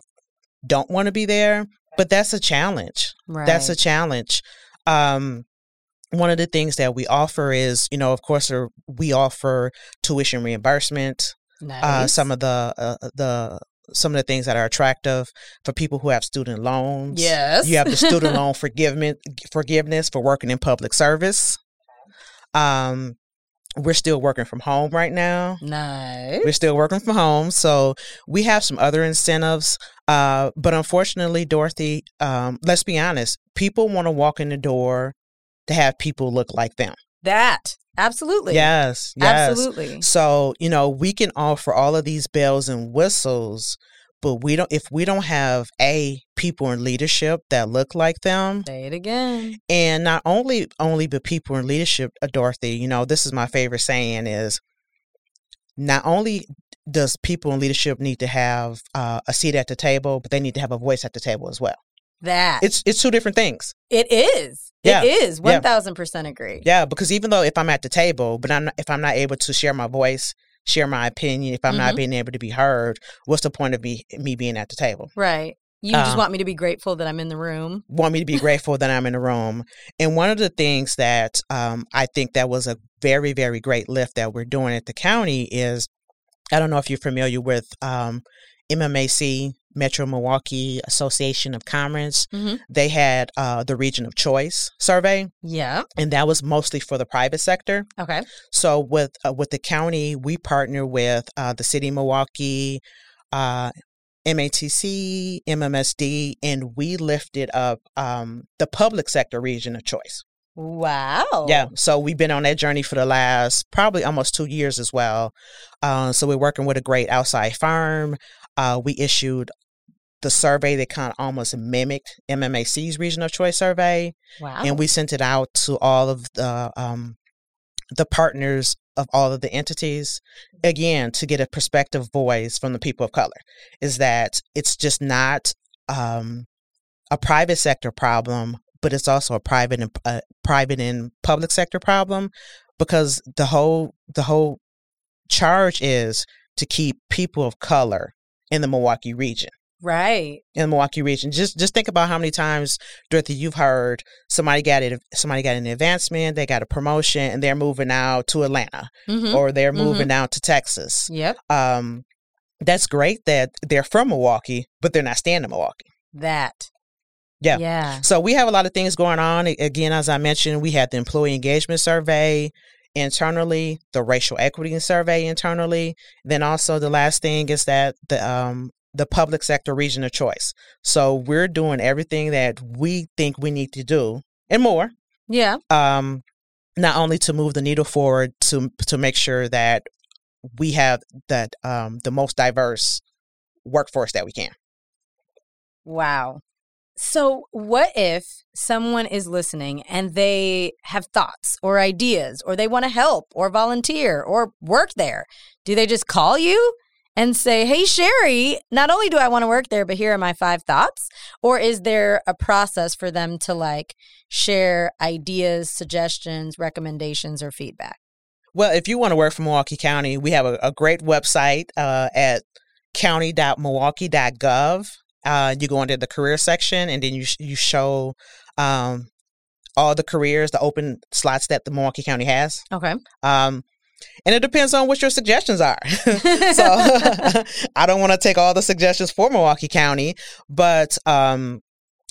[0.66, 1.66] don't want to be there,
[1.98, 3.14] but that's a challenge.
[3.28, 3.46] Right.
[3.46, 4.42] That's a challenge.
[4.86, 5.46] Um,
[6.12, 9.72] one of the things that we offer is, you know, of course, uh, we offer
[10.04, 11.34] tuition reimbursement.
[11.62, 11.84] nice.
[11.84, 13.60] Uh, some of the uh, the
[13.94, 15.30] some of the things that are attractive
[15.64, 17.22] for people who have student loans.
[17.22, 17.68] Yes.
[17.68, 19.16] you have the student loan forgiveness
[19.52, 21.58] forgiveness for working in public service.
[22.54, 23.18] Um,
[23.76, 25.58] we're still working from home right now.
[25.62, 26.42] Nice.
[26.44, 27.96] We're still working from home, so
[28.28, 29.78] we have some other incentives.
[30.08, 35.14] Uh, but unfortunately, Dorothy, um, let's be honest, people want to walk in the door
[35.68, 36.94] to have people look like them.
[37.24, 38.54] That absolutely.
[38.54, 39.50] Yes, yes.
[39.50, 40.02] Absolutely.
[40.02, 43.78] So you know, we can offer all of these bells and whistles,
[44.22, 44.72] but we don't.
[44.72, 49.58] If we don't have a people in leadership that look like them, Say it again.
[49.68, 52.72] and not only only but people in leadership, uh, Dorothy.
[52.78, 54.62] You know, this is my favorite saying is
[55.78, 56.46] not only
[56.90, 60.40] does people in leadership need to have uh, a seat at the table, but they
[60.40, 61.76] need to have a voice at the table as well.
[62.22, 63.74] That It's it's two different things.
[63.90, 64.72] it is.
[64.84, 65.04] Yeah.
[65.04, 65.40] It is.
[65.40, 65.54] Yeah.
[65.54, 66.62] One thousand percent agree.
[66.66, 69.16] Yeah, because even though if I'm at the table, but I'm not, if I'm not
[69.16, 70.34] able to share my voice,
[70.66, 71.98] share my opinion, if I'm not Mhm.
[71.98, 75.12] being able to be heard, what's the point of me me being at the table?
[75.16, 75.58] Right.
[75.82, 77.84] You just Uh, want me to be grateful that I'm in the room.
[77.88, 79.64] Want me to be grateful that I'm in the room.
[80.00, 83.88] And one of the things that um, I think that was a very very great
[83.88, 85.88] lift that we're doing at the county is,
[86.52, 88.22] I don't know if you're familiar with um,
[88.72, 92.26] MMAC Metro Milwaukee Association of Commerce.
[92.34, 92.60] Mhm.
[92.68, 95.84] They had uh, the Region of Choice survey, Yeah.
[95.96, 97.86] and that was mostly for the private sector.
[98.00, 98.24] Okay.
[98.52, 102.80] So with uh, with the county, we partner with uh, the city of Milwaukee,
[103.32, 103.70] uh,
[104.28, 110.24] MATC, MMSD, and we lifted up um, the public sector region of choice.
[110.56, 111.46] Wow.
[111.48, 114.92] Yeah, so we've been on that journey for the last probably almost two years as
[114.92, 115.32] well.
[115.82, 118.18] Uh, so we're working with a great outside firm.
[118.58, 119.52] Uh, we issued
[120.24, 124.64] the survey that kind of almost mimicked MMAC's regional choice survey Wow.
[124.66, 127.18] and we sent it out to all of the um,
[127.96, 130.20] the partners of all of the entities
[130.64, 133.40] again to get a perspective voice from the people of color
[133.82, 135.54] is that it's just not
[135.88, 136.46] um,
[137.10, 141.80] a private sector problem but it's also a private and uh, private and public sector
[141.80, 142.30] problem
[142.78, 144.60] because the whole the whole
[145.30, 146.26] charge is
[146.56, 148.14] to keep people of color
[148.50, 149.50] in the Milwaukee region
[149.82, 150.40] right.
[150.56, 151.32] in the Milwaukee region.
[151.32, 152.78] Just just think about how many times,
[153.10, 157.44] Dorothy, you've heard somebody got it, somebody got an advancement, they got a promotion, and
[157.44, 159.36] they're moving out to Atlanta Mm-hmm.
[159.36, 161.10] or they're moving out to Texas.
[161.12, 161.38] Yep.
[161.50, 162.04] Um,
[162.60, 165.92] that's great that they're from Milwaukee, but they're not staying in Milwaukee.
[166.14, 166.70] That.
[167.40, 167.58] Yeah.
[167.60, 168.02] Yeah.
[168.02, 169.46] So we have a lot of things going on.
[169.48, 172.50] Again, as I mentioned, we had the employee engagement survey
[172.96, 175.96] internally, the racial equity survey internally.
[176.24, 180.54] Then also the last thing is that the um the public sector region of choice.
[180.84, 184.92] So we're doing everything that we think we need to do and more.
[185.28, 185.58] Yeah.
[185.70, 186.24] Um
[186.76, 189.84] not only to move the needle forward to to make sure that
[190.60, 193.02] we have that um the most diverse
[193.66, 194.52] workforce that we can.
[195.86, 196.42] Wow.
[197.00, 202.86] So, what if someone is listening and they have thoughts or ideas or they want
[202.86, 205.26] to help or volunteer or work there?
[205.64, 206.74] Do they just call you
[207.18, 210.20] and say, Hey, Sherry, not only do I want to work there, but here are
[210.20, 211.10] my five thoughts?
[211.42, 213.96] Or is there a process for them to like
[214.30, 217.98] share ideas, suggestions, recommendations, or feedback?
[218.54, 221.66] Well, if you want to work for Milwaukee County, we have a, a great website
[221.76, 222.44] uh, at
[222.94, 224.88] county.milwaukee.gov.
[225.26, 228.14] Uh, you go into the career section, and then you you show
[228.58, 229.08] um,
[229.76, 232.64] all the careers, the open slots that the Milwaukee County has.
[232.72, 232.94] Okay.
[233.24, 233.64] Um,
[234.26, 235.78] and it depends on what your suggestions are.
[235.88, 235.94] so
[237.76, 240.16] I don't want to take all the suggestions for Milwaukee County,
[240.50, 241.62] but um,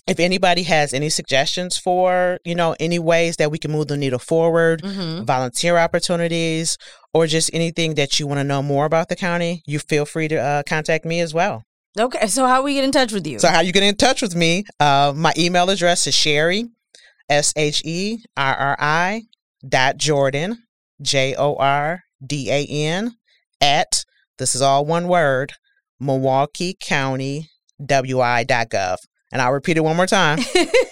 [0.06, 3.96] if anybody has any suggestions for you know any ways that we can move the
[3.96, 6.78] needle forward, hmm volunteer opportunities,
[7.12, 10.28] or just anything that you want to know more about the county, you feel free
[10.28, 11.64] to uh, contact me as well.
[11.98, 12.26] Okay.
[12.26, 13.38] So, how we get in touch with you?
[13.38, 14.64] So, how you get in touch with me?
[14.78, 16.68] Uh, my email address is Sherry,
[17.28, 19.22] S H E R R I
[19.66, 20.62] dot Jordan,
[21.00, 23.16] J O R D A N,
[23.60, 24.04] at
[24.38, 25.52] this is all one word,
[25.98, 27.50] Milwaukee County
[27.84, 28.98] WI dot gov.
[29.32, 30.38] And I'll repeat it one more time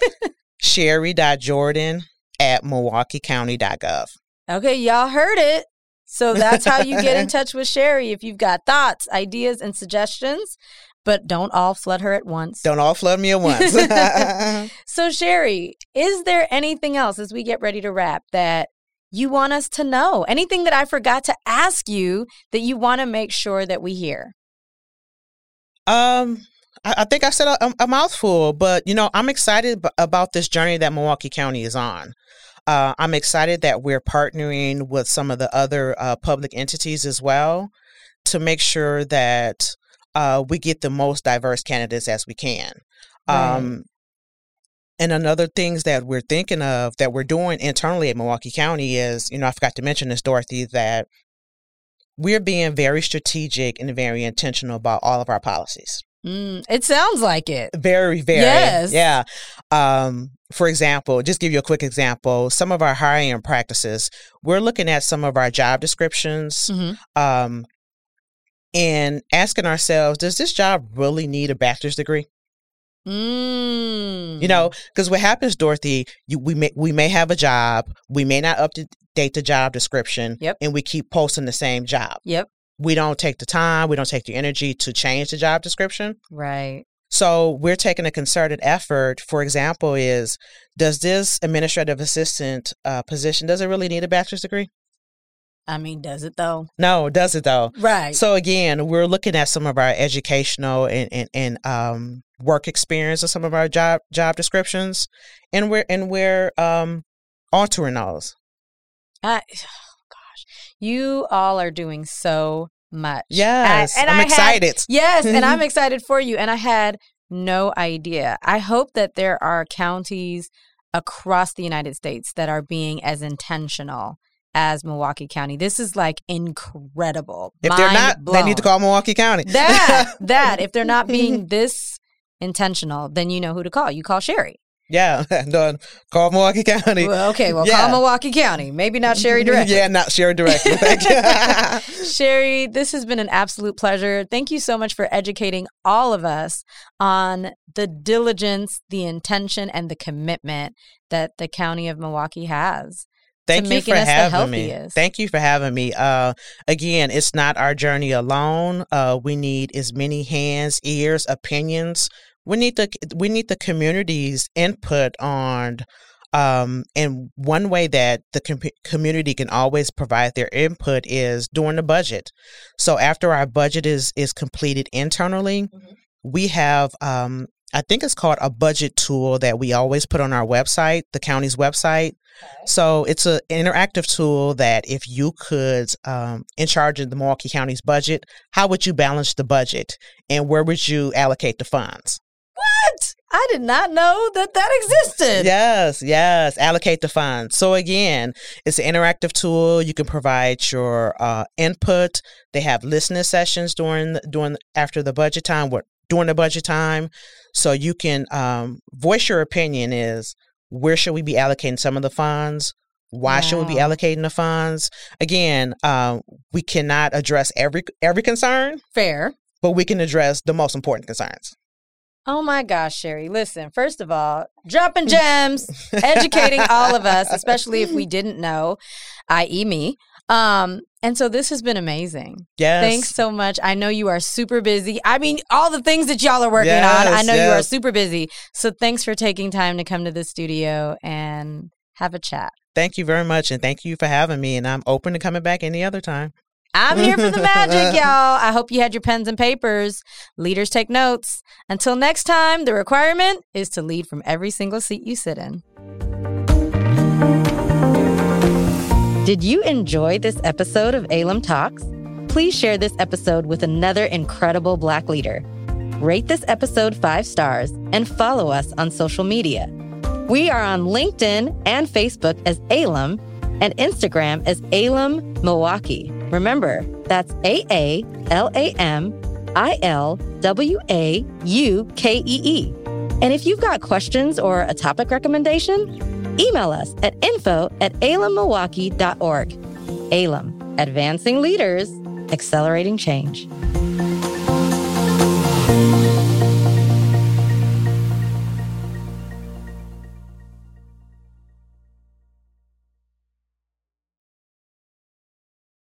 [0.61, 2.03] Sherry dot Jordan
[2.41, 4.07] at Milwaukee County dot gov.
[4.51, 5.67] Okay, y'all heard it.
[6.05, 9.75] So that's how you get in touch with Sherry if you've got thoughts, ideas, and
[9.75, 10.59] suggestions.
[11.05, 12.63] But don't all flood her at once.
[12.63, 14.71] Don't all flood me at once.
[14.87, 18.71] So, Sherry, is there anything else as we get ready to wrap that
[19.15, 20.25] you want us to know?
[20.25, 23.95] Anything that I forgot to ask you that you want to make sure that we
[23.95, 24.33] hear?
[25.87, 26.43] Um,
[26.85, 30.33] I, I think I said a, a mouthful, but you know, I'm excited b- about
[30.33, 32.13] this journey that Milwaukee County is on.
[32.67, 37.21] Uh, I'm excited that we're partnering with some of the other uh, public entities as
[37.21, 37.71] well
[38.25, 39.69] to make sure that
[40.15, 42.73] uh, we get the most diverse candidates as we can.
[43.29, 43.57] Right.
[43.57, 43.85] Um,
[44.99, 49.31] and another things that we're thinking of that we're doing internally at Milwaukee County is,
[49.31, 51.09] you know, I forgot to mention this, Dorothy, that
[52.17, 56.03] we're being very strategic and very intentional about all of our policies.
[56.25, 57.71] Mm, it sounds like it.
[57.77, 58.41] Very, very.
[58.41, 58.93] Yes.
[58.93, 59.25] Yeah.
[59.71, 62.49] Um, for example, just give you a quick example.
[62.49, 64.11] Some of our hiring practices,
[64.43, 66.97] we're looking at some of our job descriptions Mhm.
[67.17, 67.67] um,
[68.73, 72.27] and asking ourselves, does this job really need a bachelor's degree?
[73.07, 74.41] Mm.
[74.41, 78.25] You know, because what happens, Dorothy, you, we may we may have a job, we
[78.25, 80.57] may not update the job description, Yep.
[80.61, 82.19] and we keep posting the same job.
[82.25, 82.49] Yep.
[82.79, 86.17] We don't take the time, we don't take the energy to change the job description.
[86.31, 86.85] Right.
[87.11, 89.21] So we're taking a concerted effort.
[89.21, 90.37] For example, is
[90.77, 94.69] does this administrative assistant uh, position does it really need a bachelor's degree?
[95.67, 96.67] I mean, does it though?
[96.77, 97.71] No, does it though?
[97.79, 98.15] Right.
[98.17, 103.23] So again, we're looking at some of our educational and, and, and um, work experience
[103.23, 105.09] of some of our job job descriptions,
[105.53, 107.03] and we're and we're um,
[107.53, 108.35] altering those.
[109.23, 109.41] I, oh
[110.11, 110.45] gosh,
[110.81, 113.25] you all are doing so much.
[113.31, 114.85] Yes, I- and I'm I had- excited.
[114.89, 116.37] yes, and I'm excited for you.
[116.37, 116.97] And I had
[117.31, 118.37] no idea.
[118.45, 120.51] I hope that there are counties
[120.93, 124.17] across the United States that are being as intentional
[124.55, 125.57] as Milwaukee County.
[125.57, 127.53] This is like incredible.
[127.63, 129.43] if they're not, Mind they need to call Milwaukee County.
[129.49, 130.15] that.
[130.21, 131.99] That if they're not being this
[132.45, 133.91] intentional, then you know who to call.
[133.91, 134.61] You call Sherry.
[134.91, 135.79] yeah, done.
[136.13, 137.09] Call Milwaukee County.
[137.09, 137.81] Well, okay, well, Yeah.
[137.81, 138.71] call Milwaukee County.
[138.71, 139.75] Maybe not Sherry directly.
[139.77, 140.73] yeah, not Sherry directly.
[142.07, 144.25] Sherry, this has been an absolute pleasure.
[144.31, 146.65] Thank you so much for educating all of us
[147.01, 150.75] on the diligence, the intention, and the commitment
[151.11, 153.07] that the county of Milwaukee has.
[153.47, 154.87] Thank you for having me.
[154.95, 155.93] Thank you for having me.
[155.93, 156.33] Uh,
[156.67, 158.85] again, it's not our journey alone.
[158.91, 162.09] Uh, we need as many hands, ears, opinions.
[162.45, 165.79] We need the we need the community's input on.
[166.33, 171.77] Um, and one way that the com- community can always provide their input is during
[171.77, 172.33] the budget.
[172.77, 175.69] So after our budget is is completed internally,
[176.25, 180.33] we have um, I think it's called a budget tool that we always put on
[180.33, 182.13] our website, the county's website.
[182.67, 187.49] So it's an interactive tool that if you could, um, in charge of the Milwaukee
[187.49, 189.97] County's budget, how would you balance the budget
[190.29, 192.21] and where would you allocate the funds?
[192.65, 193.15] What?
[193.33, 195.45] I did not know that that existed.
[195.45, 197.57] Yes, yes, allocate the funds.
[197.57, 198.33] So again,
[198.65, 199.83] it's an interactive tool.
[199.83, 202.23] You can provide your uh, input.
[202.53, 205.71] They have listening sessions during the, during after the budget time.
[205.71, 207.11] What during the budget time,
[207.53, 209.93] so you can um, voice your opinion.
[209.93, 210.37] Is
[210.69, 212.73] where should we be allocating some of the funds?
[213.11, 214.91] Why should we be allocating the funds?
[215.21, 219.35] Again, um, we cannot address every every concern, Fair.
[219.61, 221.57] but we can address the most important concerns.
[222.27, 223.29] Oh my gosh, Sherry.
[223.29, 228.79] Listen, first of all, dropping gems, educating all of us, especially if we didn't know,
[229.29, 229.97] i.e., me.
[230.31, 232.47] Um, and so this has been amazing.
[232.57, 232.83] Yes.
[232.83, 233.59] Thanks so much.
[233.63, 235.01] I know you are super busy.
[235.05, 237.63] I mean, all the things that y'all are working on, I Yes, know you are
[237.63, 238.31] super busy.
[238.55, 242.53] So thanks for taking time to come to the studio and have a chat.
[242.75, 244.57] Thank you very much, and thank you for having me.
[244.57, 246.33] And I'm open to coming back any other time.
[246.75, 248.05] I'm here for the magic, y'all.
[248.05, 250.03] I hope you had your pens and papers.
[250.37, 251.43] Leaders take notes.
[251.69, 255.63] Until next time, the requirement is to lead from every single seat you sit in.
[259.25, 261.85] Did you enjoy this episode of Alum Talks?
[262.29, 265.43] Please share this episode with another incredible Black leader.
[266.01, 269.69] Rate this episode five stars and follow us on social media.
[270.29, 273.21] We are on LinkedIn and Facebook as Alum
[273.61, 276.11] and Instagram as Alum Milwaukee.
[276.31, 279.19] Remember, that's A A L A M
[279.57, 282.73] I L W A U K E E.
[283.23, 285.89] And if you've got questions or a topic recommendation,
[286.41, 289.53] email us at info at alummilwaukee.org.
[290.13, 291.91] Alum, advancing leaders,
[292.33, 293.49] accelerating change.